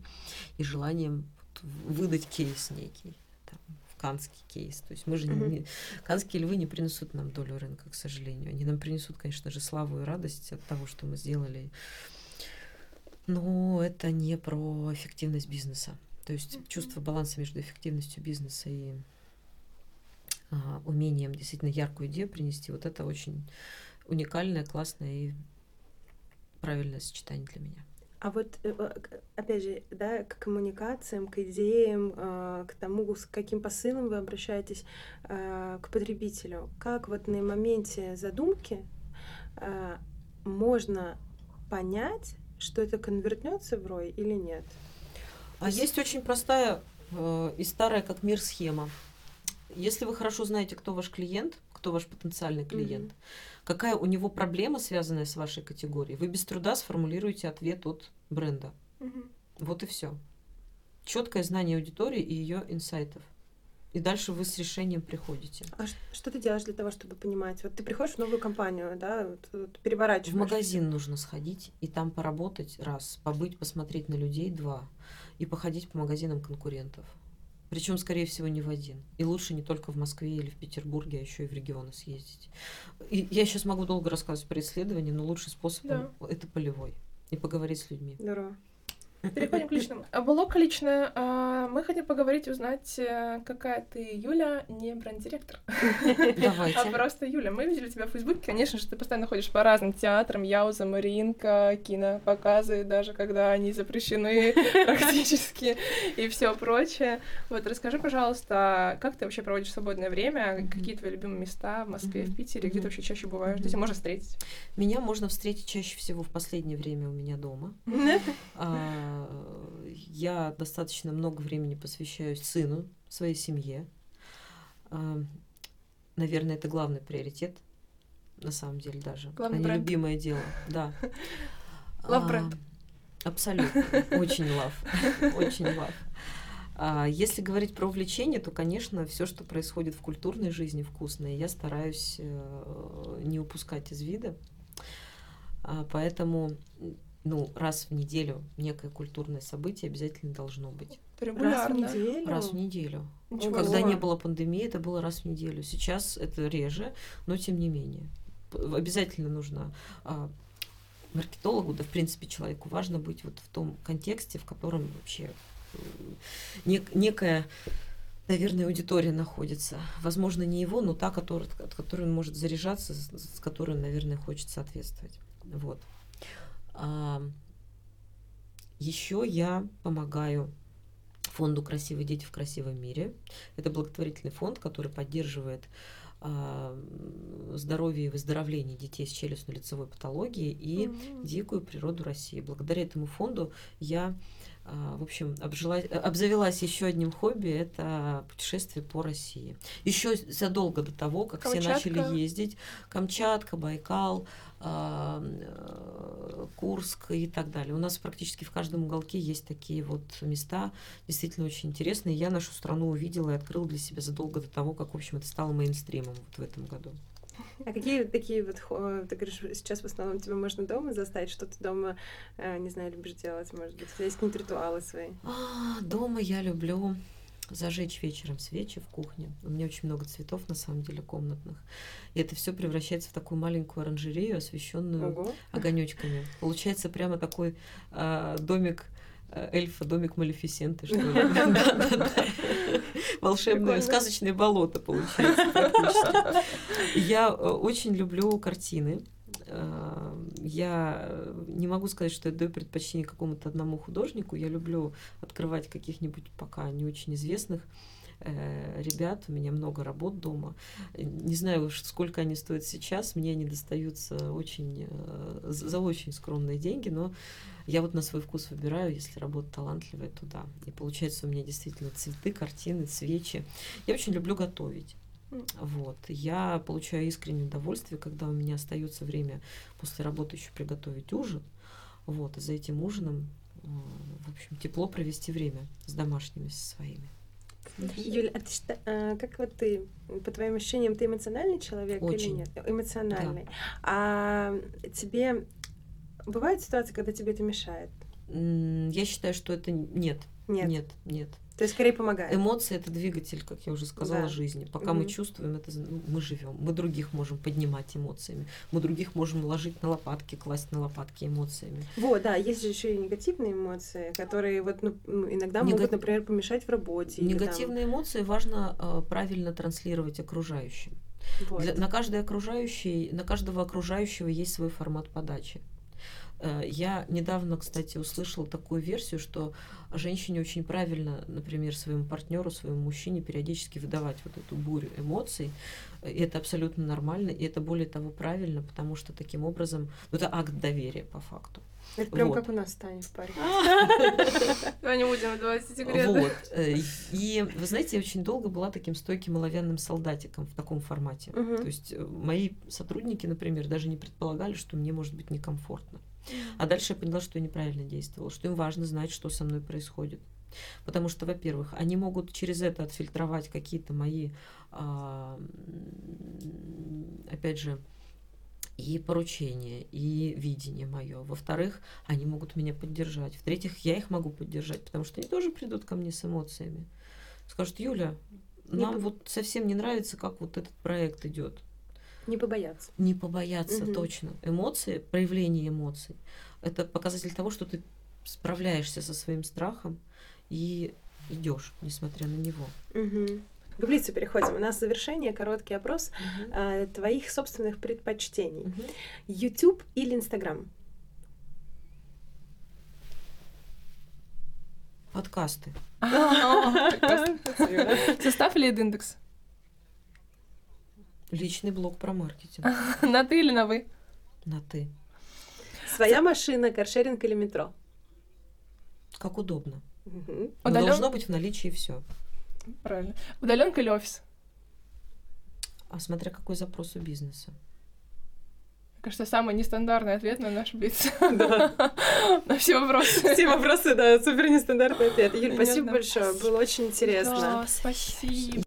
и 0.57 0.63
желанием 0.63 1.25
выдать 1.61 2.27
кейс 2.27 2.71
некий, 2.71 3.15
там, 3.45 3.59
в 3.89 4.01
канский 4.01 4.43
кейс. 4.47 4.81
То 4.81 4.93
есть 4.93 5.07
мы 5.07 5.17
же 5.17 5.27
не- 5.27 5.65
канские 6.03 6.43
львы 6.43 6.55
не 6.55 6.65
принесут 6.65 7.13
нам 7.13 7.31
долю 7.31 7.57
рынка, 7.59 7.89
к 7.89 7.95
сожалению. 7.95 8.49
Они 8.49 8.65
нам 8.65 8.79
принесут, 8.79 9.17
конечно 9.17 9.51
же, 9.51 9.59
славу 9.59 10.01
и 10.01 10.03
радость 10.03 10.51
от 10.51 10.63
того, 10.63 10.87
что 10.87 11.05
мы 11.05 11.15
сделали. 11.15 11.69
Но 13.27 13.81
это 13.81 14.11
не 14.11 14.37
про 14.37 14.91
эффективность 14.93 15.47
бизнеса. 15.47 15.97
То 16.25 16.33
есть 16.33 16.59
чувство 16.67 16.99
баланса 16.99 17.39
между 17.39 17.59
эффективностью 17.59 18.23
бизнеса 18.23 18.69
и 18.69 18.95
а, 20.51 20.81
умением 20.85 21.33
действительно 21.35 21.69
яркую 21.69 22.09
идею 22.09 22.27
принести, 22.27 22.71
вот 22.71 22.85
это 22.85 23.05
очень 23.05 23.43
уникальное, 24.07 24.65
классное 24.65 25.13
и 25.13 25.33
правильное 26.63 27.01
сочетание 27.01 27.45
для 27.45 27.61
меня. 27.61 27.85
А 28.23 28.31
вот, 28.31 28.57
э, 28.63 28.73
э, 28.79 29.19
опять 29.35 29.63
же, 29.63 29.83
да, 29.91 30.23
к 30.23 30.39
коммуникациям, 30.39 31.27
к 31.27 31.39
идеям, 31.39 32.13
э, 32.15 32.65
к 32.69 32.73
тому, 32.75 33.13
с 33.15 33.25
каким 33.25 33.61
посылом 33.61 34.07
вы 34.07 34.15
обращаетесь 34.15 34.85
к 35.23 35.89
потребителю. 35.91 36.69
Как 36.79 37.09
вот 37.09 37.27
на 37.27 37.41
моменте 37.41 38.15
задумки 38.15 38.85
можно 40.45 41.17
понять, 41.69 42.35
что 42.59 42.81
это 42.81 42.97
конвертнется 42.97 43.77
в 43.77 43.87
рой 43.87 44.13
или 44.17 44.33
нет? 44.33 44.63
А 45.59 45.69
есть 45.69 45.97
очень 45.97 46.21
простая 46.21 46.81
и 47.57 47.63
старая 47.63 48.01
как 48.01 48.23
мир 48.23 48.39
схема. 48.39 48.89
Если 49.75 50.05
вы 50.05 50.15
хорошо 50.15 50.45
знаете, 50.45 50.75
кто 50.75 50.93
ваш 50.93 51.09
клиент, 51.09 51.55
кто 51.83 51.91
ваш 51.91 52.05
потенциальный 52.07 52.63
клиент, 52.63 53.07
Мгм. 53.11 53.13
какая 53.65 53.95
у 53.97 54.05
него 54.05 54.29
проблема, 54.29 54.79
связанная 54.79 55.25
с 55.25 55.35
вашей 55.35 55.61
категорией, 55.61 56.15
вы 56.15 56.27
без 56.27 56.45
труда 56.45 56.77
сформулируете 56.77 57.49
ответ 57.49 57.85
от 57.85 58.09
бренда. 58.29 58.71
Мгм. 59.01 59.29
Вот 59.59 59.83
и 59.83 59.85
все. 59.85 60.17
Четкое 61.03 61.43
знание 61.43 61.75
аудитории 61.75 62.21
и 62.21 62.33
ее 62.33 62.63
инсайтов. 62.69 63.21
И 63.91 63.99
дальше 63.99 64.31
вы 64.31 64.45
с 64.45 64.57
решением 64.57 65.01
приходите. 65.01 65.65
А 65.77 65.83
что 66.13 66.31
ты 66.31 66.39
делаешь 66.39 66.63
для 66.63 66.73
того, 66.73 66.89
чтобы 66.89 67.17
понимать? 67.17 67.61
Вот 67.65 67.75
ты 67.75 67.83
приходишь 67.83 68.15
в 68.15 68.19
новую 68.19 68.39
компанию, 68.39 68.97
да, 68.97 69.27
вот, 69.27 69.49
вот 69.51 69.77
В 69.77 69.81
переворачиваешь. 69.81 70.39
магазин 70.39 70.89
нужно 70.89 71.17
сходить 71.17 71.73
и 71.81 71.87
там 71.87 72.11
поработать 72.11 72.79
раз, 72.79 73.19
побыть, 73.25 73.57
посмотреть 73.59 74.07
на 74.07 74.13
людей 74.15 74.49
два 74.49 74.87
и 75.37 75.45
походить 75.45 75.89
по 75.89 75.97
магазинам 75.97 76.39
конкурентов. 76.39 77.03
Причем, 77.73 77.97
скорее 77.97 78.27
всего, 78.27 78.47
не 78.47 78.61
в 78.61 78.69
один. 78.69 79.01
И 79.17 79.23
лучше 79.25 79.55
не 79.55 79.63
только 79.63 79.91
в 79.91 79.95
Москве 79.95 80.29
или 80.29 80.51
в 80.51 80.57
Петербурге, 80.57 81.17
а 81.17 81.21
еще 81.21 81.45
и 81.45 81.47
в 81.47 81.53
регионы 81.53 81.91
съездить. 81.91 82.51
И 83.09 83.27
я 83.31 83.47
сейчас 83.47 83.65
могу 83.65 83.85
долго 83.85 84.11
рассказывать 84.11 84.47
про 84.47 84.59
исследования, 84.59 85.11
но 85.11 85.25
лучший 85.25 85.49
способ 85.49 85.87
Да. 85.87 86.11
это 86.29 86.45
полевой. 86.45 86.93
И 87.31 87.35
поговорить 87.35 87.79
с 87.79 87.89
людьми. 87.89 88.15
Здорово. 88.19 88.55
Переходим 89.33 89.67
к 89.69 89.71
личному. 89.71 90.05
А 90.11 90.21
блог 90.21 90.55
лично. 90.55 91.11
а, 91.15 91.67
Мы 91.69 91.83
хотим 91.83 92.05
поговорить, 92.05 92.47
узнать, 92.49 92.99
э, 92.99 93.39
какая 93.45 93.85
ты, 93.91 94.09
Юля, 94.13 94.65
не 94.67 94.93
бренд-директор, 94.95 95.59
а 95.67 96.85
просто 96.91 97.25
Юля. 97.25 97.51
Мы 97.51 97.65
видели 97.65 97.89
тебя 97.89 98.05
в 98.05 98.09
Фейсбуке, 98.09 98.41
конечно 98.45 98.77
же, 98.77 98.87
ты 98.87 98.97
постоянно 98.97 99.25
ходишь 99.27 99.49
по 99.49 99.63
разным 99.63 99.93
театрам, 99.93 100.43
Яуза, 100.43 100.85
Мариинка, 100.85 101.77
кинопоказы, 101.83 102.83
даже 102.83 103.13
когда 103.13 103.51
они 103.51 103.71
запрещены 103.71 104.53
практически 104.85 105.77
и 106.17 106.27
все 106.27 106.53
прочее. 106.53 107.21
Вот 107.49 107.65
расскажи, 107.65 107.99
пожалуйста, 107.99 108.97
как 108.99 109.15
ты 109.15 109.25
вообще 109.25 109.41
проводишь 109.41 109.71
свободное 109.71 110.09
время, 110.09 110.67
какие 110.69 110.95
твои 110.95 111.11
любимые 111.11 111.39
места 111.39 111.85
в 111.85 111.89
Москве, 111.89 112.23
в. 112.23 112.35
Питере, 112.35 112.67
где 112.69 112.79
ты 112.79 112.83
вообще 112.87 113.01
чаще 113.01 113.27
бываешь, 113.27 113.59
где 113.59 113.69
тебя 113.69 113.79
можно 113.79 113.95
встретить? 113.95 114.37
Меня 114.75 114.99
можно 114.99 115.29
встретить 115.29 115.65
чаще 115.65 115.95
всего 115.97 116.23
в 116.23 116.29
последнее 116.29 116.77
время 116.77 117.07
у 117.07 117.13
меня 117.13 117.37
дома. 117.37 117.73
А, 119.13 119.83
Я 119.85 120.55
достаточно 120.57 121.11
много 121.11 121.41
времени 121.41 121.75
посвящаю 121.75 122.35
сыну, 122.35 122.87
своей 123.09 123.35
семье. 123.35 123.87
А, 124.89 125.23
Наверное, 126.15 126.55
это 126.55 126.67
главный 126.67 127.01
приоритет, 127.01 127.57
на 128.37 128.51
самом 128.51 128.79
деле 128.79 129.01
даже. 129.01 129.31
Главный 129.31 129.57
а 129.57 129.59
не 129.59 129.65
бренд. 129.65 129.79
любимое 129.79 130.17
дело, 130.17 130.41
да. 130.69 130.93
А, 132.03 132.19
бренд. 132.19 132.55
Абсолютно. 133.23 133.81
Очень 134.11 134.51
лав. 134.51 134.73
Очень 135.37 135.73
лав. 135.77 135.93
А 136.75 137.07
Если 137.07 137.41
говорить 137.41 137.73
про 137.73 137.87
увлечение, 137.87 138.41
то, 138.41 138.51
конечно, 138.51 139.05
все, 139.05 139.25
что 139.25 139.43
происходит 139.45 139.95
в 139.95 140.01
культурной 140.01 140.49
жизни 140.51 140.83
вкусное, 140.83 141.35
я 141.35 141.47
стараюсь 141.47 142.17
э, 142.19 143.21
не 143.23 143.39
упускать 143.39 143.91
из 143.91 144.01
вида. 144.01 144.35
А, 145.63 145.87
Поэтому, 145.91 146.57
ну, 147.23 147.51
раз 147.55 147.87
в 147.89 147.93
неделю 147.93 148.43
некое 148.57 148.89
культурное 148.89 149.41
событие 149.41 149.89
обязательно 149.89 150.33
должно 150.33 150.71
быть. 150.71 150.99
Это 151.19 151.25
Раз 151.31 151.35
в 151.35 151.69
регулярно. 151.69 151.75
неделю? 151.87 152.27
Раз 152.27 152.49
в 152.49 152.53
неделю. 152.53 153.07
Ничего 153.29 153.55
Когда 153.55 153.79
себе. 153.79 153.83
не 153.89 153.95
было 153.95 154.15
пандемии, 154.17 154.65
это 154.65 154.79
было 154.79 155.01
раз 155.01 155.19
в 155.21 155.25
неделю. 155.25 155.63
Сейчас 155.63 156.17
это 156.17 156.47
реже, 156.47 156.93
но 157.25 157.37
тем 157.37 157.59
не 157.59 157.69
менее. 157.69 158.09
Обязательно 158.53 159.29
нужно 159.29 159.73
а, 160.03 160.29
маркетологу, 161.13 161.73
да, 161.73 161.83
в 161.83 161.87
принципе, 161.87 162.27
человеку 162.27 162.69
важно 162.69 162.99
быть 162.99 163.23
вот 163.23 163.33
в 163.39 163.47
том 163.49 163.77
контексте, 163.83 164.37
в 164.37 164.45
котором 164.45 164.85
вообще 164.95 165.31
м, 165.73 166.15
нек- 166.65 166.91
некая, 166.93 167.45
наверное, 168.27 168.65
аудитория 168.65 169.11
находится. 169.11 169.77
Возможно, 170.01 170.43
не 170.43 170.61
его, 170.61 170.81
но 170.81 170.93
та, 170.93 171.09
которая, 171.09 171.49
от 171.59 171.73
которой 171.73 172.01
он 172.03 172.11
может 172.13 172.35
заряжаться, 172.35 172.93
с, 172.93 173.39
которой, 173.39 173.75
он, 173.75 173.81
наверное, 173.81 174.17
хочет 174.17 174.49
соответствовать. 174.49 175.13
Вот. 175.45 175.79
Еще 178.79 179.23
я 179.25 179.67
помогаю 179.83 180.51
фонду 181.23 181.61
«Красивые 181.63 182.05
дети 182.05 182.25
в 182.25 182.31
красивом 182.31 182.77
мире». 182.79 183.13
Это 183.55 183.69
благотворительный 183.69 184.31
фонд, 184.31 184.59
который 184.59 184.91
поддерживает 184.91 185.67
здоровье 187.53 188.05
и 188.05 188.09
выздоровление 188.09 188.77
детей 188.77 189.05
с 189.05 189.11
челюстно-лицевой 189.11 189.87
патологией 189.87 190.51
и 190.53 190.85
М. 190.85 191.25
дикую 191.25 191.59
природу 191.59 192.05
России. 192.05 192.39
Благодаря 192.39 192.83
этому 192.83 193.07
фонду 193.07 193.51
я, 193.81 194.17
в 194.65 195.03
общем, 195.03 195.35
обжилась- 195.41 195.91
обзавелась 195.91 196.61
еще 196.63 196.85
одним 196.85 197.11
хобби– 197.11 197.49
это 197.49 198.23
путешествие 198.29 198.83
по 198.83 199.01
России. 199.01 199.57
Еще 199.83 200.15
задолго 200.15 200.81
до 200.81 200.91
того, 200.91 201.25
как 201.25 201.41
все 201.41 201.53
Камчатка. 201.55 201.89
начали 201.89 202.19
ездить, 202.19 202.57
Камчатка, 202.89 203.57
Байкал, 203.57 204.25
а, 204.59 205.21
э, 205.21 206.47
Курск 206.55 207.11
и 207.11 207.27
так 207.27 207.51
далее. 207.51 207.75
У 207.75 207.77
нас 207.77 207.97
практически 207.97 208.45
в 208.45 208.51
каждом 208.51 208.83
уголке 208.85 209.19
есть 209.19 209.45
такие 209.45 209.83
вот 209.83 210.03
места, 210.21 210.71
действительно 211.07 211.45
очень 211.45 211.69
интересные. 211.69 212.15
Я 212.15 212.29
нашу 212.29 212.53
страну 212.53 212.87
увидела 212.87 213.31
и 213.31 213.35
открыла 213.35 213.67
для 213.67 213.77
себя 213.77 214.01
задолго 214.01 214.39
до 214.39 214.47
того, 214.47 214.73
как, 214.73 214.93
в 214.93 214.95
общем, 214.95 215.17
это 215.17 215.27
стало 215.27 215.51
мейнстримом 215.51 216.13
вот 216.13 216.37
в 216.37 216.41
этом 216.41 216.65
году. 216.65 216.91
А 217.65 217.73
какие 217.73 218.03
такие 218.03 218.43
вот, 218.43 218.57
ты 219.07 219.15
говоришь, 219.15 219.39
сейчас 219.53 219.81
в 219.81 219.85
основном 219.85 220.19
тебя 220.19 220.35
можно 220.35 220.65
дома 220.65 220.93
заставить, 220.93 221.29
что 221.29 221.45
ты 221.45 221.55
дома, 221.59 221.97
э, 222.37 222.57
не 222.57 222.69
знаю, 222.69 222.91
любишь 222.91 223.13
делать, 223.13 223.51
может 223.53 223.75
быть, 223.75 223.87
у 223.91 223.95
тебя 223.95 224.05
есть 224.05 224.17
какие-нибудь 224.17 224.41
ритуалы 224.41 224.81
свои? 224.81 225.09
А, 225.23 225.81
Дома 225.81 226.19
я 226.19 226.41
люблю 226.41 226.95
зажечь 227.49 228.01
вечером 228.01 228.39
свечи 228.39 228.79
в 228.79 228.87
кухне. 228.87 229.31
У 229.43 229.49
меня 229.49 229.65
очень 229.65 229.87
много 229.87 230.05
цветов, 230.05 230.47
на 230.47 230.55
самом 230.55 230.81
деле, 230.83 231.01
комнатных. 231.01 231.57
И 232.13 232.21
это 232.21 232.35
все 232.35 232.53
превращается 232.53 233.09
в 233.09 233.13
такую 233.13 233.39
маленькую 233.39 233.83
оранжерею, 233.83 234.37
освещенную 234.37 235.11
Ого. 235.11 235.33
огонечками. 235.51 236.25
Получается 236.39 236.89
прямо 236.89 237.17
такой 237.17 237.55
а, 237.91 238.37
домик 238.37 238.85
эльфа, 239.51 239.85
домик 239.85 240.17
Малефисенты, 240.17 240.87
что 240.87 240.95
ли. 240.95 241.03
Волшебное, 243.21 243.81
сказочное 243.81 244.33
болото 244.33 244.79
получается 244.79 245.45
практически. 245.51 246.99
Я 246.99 247.29
э, 247.29 247.31
очень 247.31 247.93
люблю 247.93 248.37
картины. 248.37 249.03
Э, 249.47 250.13
Я 250.37 251.07
э, 251.09 251.43
не 251.47 251.67
могу 251.67 251.87
сказать, 251.87 252.11
что 252.11 252.29
я 252.29 252.35
даю 252.35 252.51
предпочтение 252.51 253.07
какому-то 253.07 253.49
одному 253.49 253.77
художнику. 253.77 254.35
Я 254.35 254.49
люблю 254.49 254.93
открывать 255.21 255.69
каких-нибудь 255.69 256.29
пока 256.37 256.69
не 256.71 256.85
очень 256.85 257.15
известных 257.15 257.61
э, 257.61 257.92
ребят. 258.81 259.25
У 259.27 259.31
меня 259.31 259.51
много 259.51 259.83
работ 259.83 260.19
дома. 260.19 260.55
Э, 260.93 261.03
Не 261.03 261.35
знаю, 261.35 261.65
уж 261.65 261.81
сколько 261.83 262.21
они 262.21 262.35
стоят 262.35 262.63
сейчас. 262.63 263.15
Мне 263.15 263.31
они 263.31 263.45
достаются 263.45 264.31
очень 264.31 264.87
э, 264.89 265.39
за 265.43 265.79
очень 265.79 266.11
скромные 266.11 266.57
деньги, 266.57 266.89
но 266.89 267.13
я 267.65 267.81
вот 267.81 267.93
на 267.93 268.01
свой 268.01 268.21
вкус 268.21 268.49
выбираю, 268.49 268.93
если 268.93 269.19
работа 269.19 269.49
талантливая, 269.53 270.09
то 270.09 270.25
да. 270.25 270.45
И 270.65 270.71
получается 270.71 271.27
у 271.27 271.29
меня 271.29 271.43
действительно 271.43 271.89
цветы, 271.91 272.31
картины, 272.31 272.87
свечи. 272.87 273.45
Я 273.87 273.93
очень 273.93 274.13
люблю 274.13 274.35
готовить. 274.35 274.95
Вот. 275.59 275.97
Я 276.07 276.59
получаю 276.59 277.07
искреннее 277.07 277.45
удовольствие, 277.45 277.97
когда 277.99 278.27
у 278.27 278.31
меня 278.33 278.55
остается 278.55 279.05
время 279.05 279.41
после 279.79 280.05
работы 280.05 280.35
еще 280.35 280.51
приготовить 280.53 281.11
ужин. 281.13 281.41
Вот. 282.05 282.37
И 282.37 282.41
за 282.41 282.53
этим 282.53 282.83
ужином, 282.83 283.29
э, 283.63 283.67
в 283.67 284.31
общем, 284.31 284.57
тепло 284.57 284.87
провести 284.87 285.31
время 285.31 285.67
с 285.85 285.93
домашними, 285.93 286.49
со 286.49 286.75
своими. 286.75 287.09
Юля, 287.95 288.31
а 288.33 288.39
ты 288.39 288.45
счита- 288.51 288.79
а 288.85 289.15
как 289.17 289.39
вот 289.39 289.55
ты, 289.55 289.87
по 290.23 290.31
твоим 290.31 290.55
ощущениям, 290.55 290.95
ты 290.95 291.05
эмоциональный 291.05 291.59
человек 291.59 292.01
или 292.01 292.13
Очень. 292.13 292.37
нет? 292.37 292.49
Эмоциональный. 292.65 293.47
А 293.81 294.55
тебе 294.93 295.45
бывают 296.25 296.61
ситуации, 296.61 296.93
когда 296.93 297.11
тебе 297.11 297.33
это 297.33 297.43
мешает? 297.43 297.89
Я 298.29 299.05
считаю, 299.05 299.33
что 299.33 299.53
это 299.53 299.71
нет. 299.71 300.21
Нет. 300.47 300.67
Нет, 300.67 300.85
нет. 301.05 301.29
То 301.57 301.63
есть 301.65 301.75
скорее 301.75 301.93
помогает. 301.93 302.33
Эмоции 302.33 302.75
это 302.75 302.89
двигатель, 302.91 303.43
как 303.47 303.59
я 303.67 303.73
уже 303.73 303.85
сказала, 303.85 304.21
Да. 304.23 304.27
жизни. 304.27 304.65
Пока 304.65 304.93
мы 304.93 305.01
Мгм. 305.01 305.07
чувствуем 305.09 305.55
это, 305.55 305.71
мы 306.07 306.19
живем. 306.19 306.55
Мы 306.59 306.71
других 306.73 307.13
можем 307.13 307.37
поднимать 307.37 307.95
эмоциями. 307.95 308.47
Мы 308.71 308.81
других 308.81 309.13
можем 309.13 309.45
ложить 309.45 309.81
на 309.83 309.89
лопатки, 309.89 310.35
класть 310.35 310.71
на 310.71 310.79
лопатки 310.81 311.25
эмоциями. 311.25 311.85
Вот, 311.97 312.23
да, 312.23 312.35
есть 312.35 312.61
же 312.63 312.69
еще 312.69 312.95
и 312.95 312.97
негативные 312.97 313.53
эмоции, 313.53 314.13
которые 314.15 314.63
вот 314.63 314.81
ну, 314.81 314.91
иногда 315.31 315.61
Нега- 315.61 315.71
могут, 315.77 315.91
например, 315.91 316.23
помешать 316.23 316.65
в 316.65 316.69
работе. 316.69 317.21
или 317.21 317.29
там- 317.33 317.41
Негативные 317.41 317.85
эмоции 317.85 318.21
важно 318.23 318.75
э, 318.79 319.01
правильно 319.07 319.53
транслировать 319.53 320.19
окружающим. 320.19 320.93
вот. 321.49 321.61
Для- 321.61 321.75
на 321.75 321.87
каждый 321.87 322.19
окружающий, 322.19 323.09
на 323.11 323.23
каждого 323.23 323.61
окружающего 323.61 324.27
есть 324.27 324.53
свой 324.53 324.69
формат 324.69 325.07
подачи. 325.09 325.61
Э, 326.43 326.61
Я 326.65 327.05
недавно, 327.07 327.57
кстати, 327.57 327.97
услышала 327.97 328.45
такую 328.45 328.81
версию, 328.81 329.19
что 329.19 329.53
женщине 329.93 330.41
очень 330.41 330.63
правильно, 330.63 331.23
например, 331.27 331.75
своему 331.75 332.03
партнеру, 332.03 332.51
своему 332.51 332.81
мужчине 332.81 333.21
периодически 333.21 333.79
выдавать 333.79 334.17
вот 334.25 334.37
эту 334.37 334.55
бурю 334.55 334.89
эмоций. 334.97 335.51
Э, 336.01 336.11
И 336.11 336.19
это 336.19 336.37
абсолютно 336.39 336.85
нормально, 336.85 337.29
и 337.29 337.45
это 337.45 337.61
более 337.61 337.87
того 337.87 338.09
правильно, 338.09 338.61
потому 338.61 338.95
что 338.95 339.13
таким 339.13 339.45
образом, 339.45 339.89
ну, 340.11 340.17
это 340.17 340.27
акт 340.31 340.51
доверия 340.53 341.03
по 341.03 341.21
факту. 341.21 341.61
Это 341.97 342.11
прям 342.11 342.27
вот. 342.29 342.35
как 342.35 342.49
у 342.49 342.51
нас 342.51 342.71
с 342.71 342.75
Таней 342.75 343.01
в 343.01 343.09
паре. 343.11 343.33
Давай 344.81 344.97
не 344.97 345.05
будем 345.05 345.31
выдавать 345.31 345.65
секреты. 345.67 346.07
Вот. 346.07 346.31
Э, 346.51 346.75
И, 347.13 347.41
вы 347.55 347.65
знаете, 347.65 347.95
я 347.97 348.01
очень 348.01 348.23
долго 348.23 348.49
была 348.49 348.69
таким 348.69 348.95
стойким 348.95 349.37
оловянным 349.37 349.77
солдатиком 349.77 350.45
в 350.45 350.53
таком 350.53 350.81
формате. 350.81 351.31
То 351.31 351.65
есть 351.65 351.93
мои 351.97 352.49
сотрудники, 352.67 353.27
например, 353.27 353.67
даже 353.67 353.87
не 353.87 353.95
предполагали, 353.95 354.53
что 354.55 354.75
мне 354.75 354.91
может 354.91 355.13
быть 355.13 355.29
некомфортно. 355.31 355.99
А 356.57 356.65
дальше 356.65 356.93
я 356.93 356.99
поняла, 356.99 357.21
что 357.21 357.37
я 357.37 357.43
неправильно 357.43 357.83
действовала, 357.83 358.31
что 358.31 358.47
им 358.47 358.55
важно 358.55 358.85
знать, 358.85 359.11
что 359.11 359.29
со 359.29 359.43
мной 359.43 359.61
происходит. 359.61 360.19
Потому 360.85 361.09
что, 361.09 361.25
во-первых, 361.25 361.73
они 361.77 361.97
могут 361.97 362.31
через 362.31 362.61
это 362.61 362.83
отфильтровать 362.83 363.49
какие-то 363.49 363.93
мои, 363.93 364.29
а, 364.71 365.39
опять 367.31 367.59
же, 367.59 367.79
и 368.77 368.97
поручения, 368.99 369.85
и 369.91 370.33
видение 370.35 370.87
мое. 370.87 371.21
Во-вторых, 371.21 371.81
они 372.05 372.25
могут 372.25 372.55
меня 372.55 372.73
поддержать. 372.73 373.35
В-третьих, 373.35 373.79
я 373.79 373.95
их 373.95 374.09
могу 374.09 374.31
поддержать, 374.31 374.83
потому 374.83 375.03
что 375.03 375.21
они 375.21 375.29
тоже 375.29 375.51
придут 375.51 375.85
ко 375.85 375.95
мне 375.95 376.11
с 376.11 376.25
эмоциями. 376.25 376.87
Скажут, 377.47 377.79
Юля, 377.79 378.15
нам 378.65 378.95
по- 378.95 378.99
вот 378.99 379.23
совсем 379.27 379.67
не 379.67 379.75
нравится, 379.75 380.17
как 380.17 380.41
вот 380.41 380.57
этот 380.57 380.73
проект 380.75 381.25
идет. 381.25 381.61
Не 382.27 382.37
побояться. 382.37 382.91
Не 382.97 383.13
побояться, 383.13 383.83
Мгм. 383.83 383.93
точно. 383.93 384.29
Эмоции, 384.43 384.99
проявление 384.99 385.67
эмоций– 385.67 386.15
это 386.61 386.85
показатель 386.85 387.33
того, 387.33 387.49
что 387.51 387.65
ты 387.65 387.81
справляешься 388.23 389.01
со 389.01 389.13
своим 389.13 389.43
страхом 389.43 389.99
и 390.49 390.93
идешь, 391.29 391.73
несмотря 391.81 392.27
на 392.27 392.35
него. 392.35 392.65
Угу. 392.93 393.39
К 393.79 393.85
блицу 393.85 394.13
переходим. 394.13 394.55
У 394.55 394.59
нас 394.59 394.79
завершение, 394.79 395.33
короткий 395.33 395.73
опрос 395.73 396.11
Мгм. 396.11 396.51
а, 396.53 396.85
твоих 396.87 397.29
собственных 397.29 397.79
предпочтений. 397.79 398.63
Мгм. 398.65 398.83
YouTube 399.27 399.83
или 399.95 400.15
Instagram? 400.17 400.65
Подкасты. 405.13 405.73
Состав 408.21 408.55
или 408.55 408.69
индекс? 408.71 409.17
Личный 411.33 411.71
блог 411.71 411.97
про 411.97 412.13
маркетинг. 412.13 412.67
На 413.01 413.23
ты 413.25 413.39
или 413.39 413.51
на 413.51 413.65
вы? 413.65 413.87
На 414.45 414.61
ты. 414.61 414.87
Своя 415.95 416.21
машина, 416.21 416.71
каршеринг 416.71 417.23
или 417.23 417.33
метро? 417.33 417.73
Как 419.17 419.39
удобно. 419.39 419.81
Удалён- 420.63 420.85
должно 420.85 421.09
быть 421.09 421.25
в 421.25 421.29
наличии 421.29 421.69
все. 421.69 422.03
Правильно. 422.83 423.15
Удаленка 423.41 423.81
или 423.81 423.89
офис? 423.89 424.21
А 425.89 425.99
смотря 425.99 426.29
какой 426.29 426.55
запрос 426.55 426.95
у 426.95 426.99
бизнеса. 426.99 427.49
Мне 427.49 429.01
кажется, 429.01 429.25
самый 429.25 429.55
нестандартный 429.55 430.13
ответ 430.13 430.39
на 430.39 430.51
наш 430.51 430.75
блиц. 430.75 431.07
На 431.19 432.57
все 432.59 432.79
вопросы. 432.79 433.33
Все 433.33 433.47
вопросы, 433.47 433.95
да, 433.95 434.19
супер 434.19 434.49
нестандартный 434.49 435.07
ответ. 435.07 435.33
Юль, 435.33 435.55
спасибо 435.55 435.93
большое, 435.93 436.33
было 436.33 436.59
очень 436.59 436.85
интересно. 436.85 437.39
Да, 437.41 437.65
Спасибо. 437.67 438.62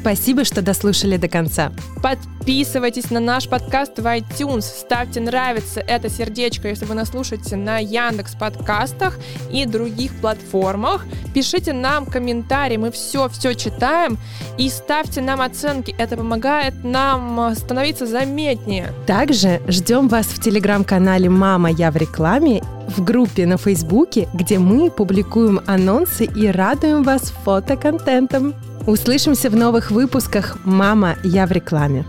Спасибо, 0.00 0.44
что 0.44 0.62
дослушали 0.62 1.16
до 1.16 1.26
конца. 1.26 1.72
Подписывайтесь 2.02 3.10
на 3.10 3.18
наш 3.18 3.48
подкаст 3.48 3.98
в 3.98 4.06
iTunes, 4.06 4.60
ставьте 4.60 5.20
нравится 5.20 5.80
это 5.80 6.08
сердечко, 6.08 6.68
если 6.68 6.84
вы 6.84 6.94
нас 6.94 7.08
слушаете 7.08 7.56
на 7.56 7.78
Яндекс 7.78 8.34
подкастах 8.34 9.18
и 9.50 9.64
других 9.64 10.12
платформах. 10.20 11.06
Пишите 11.34 11.72
нам 11.72 12.06
комментарии, 12.06 12.76
мы 12.76 12.92
все-все 12.92 13.54
читаем 13.54 14.18
и 14.58 14.68
ставьте 14.68 15.22
нам 15.22 15.40
оценки, 15.40 15.94
это 15.98 16.16
помогает 16.16 16.84
нам 16.84 17.54
становиться 17.54 18.06
заметнее. 18.06 18.92
Также 19.06 19.60
ждем 19.66 20.08
вас 20.08 20.26
в 20.26 20.40
телеграм-канале 20.40 21.28
«Мама, 21.28 21.70
я 21.70 21.90
в 21.90 21.96
рекламе» 21.96 22.62
в 22.86 23.02
группе 23.02 23.46
на 23.46 23.56
Фейсбуке, 23.56 24.28
где 24.32 24.58
мы 24.58 24.90
публикуем 24.90 25.60
анонсы 25.66 26.24
и 26.24 26.46
радуем 26.46 27.02
вас 27.02 27.32
фотоконтентом. 27.44 28.54
Услышимся 28.86 29.50
в 29.50 29.56
новых 29.56 29.90
выпусках 29.90 30.58
«Мама, 30.64 31.16
я 31.24 31.46
в 31.46 31.52
рекламе». 31.52 32.04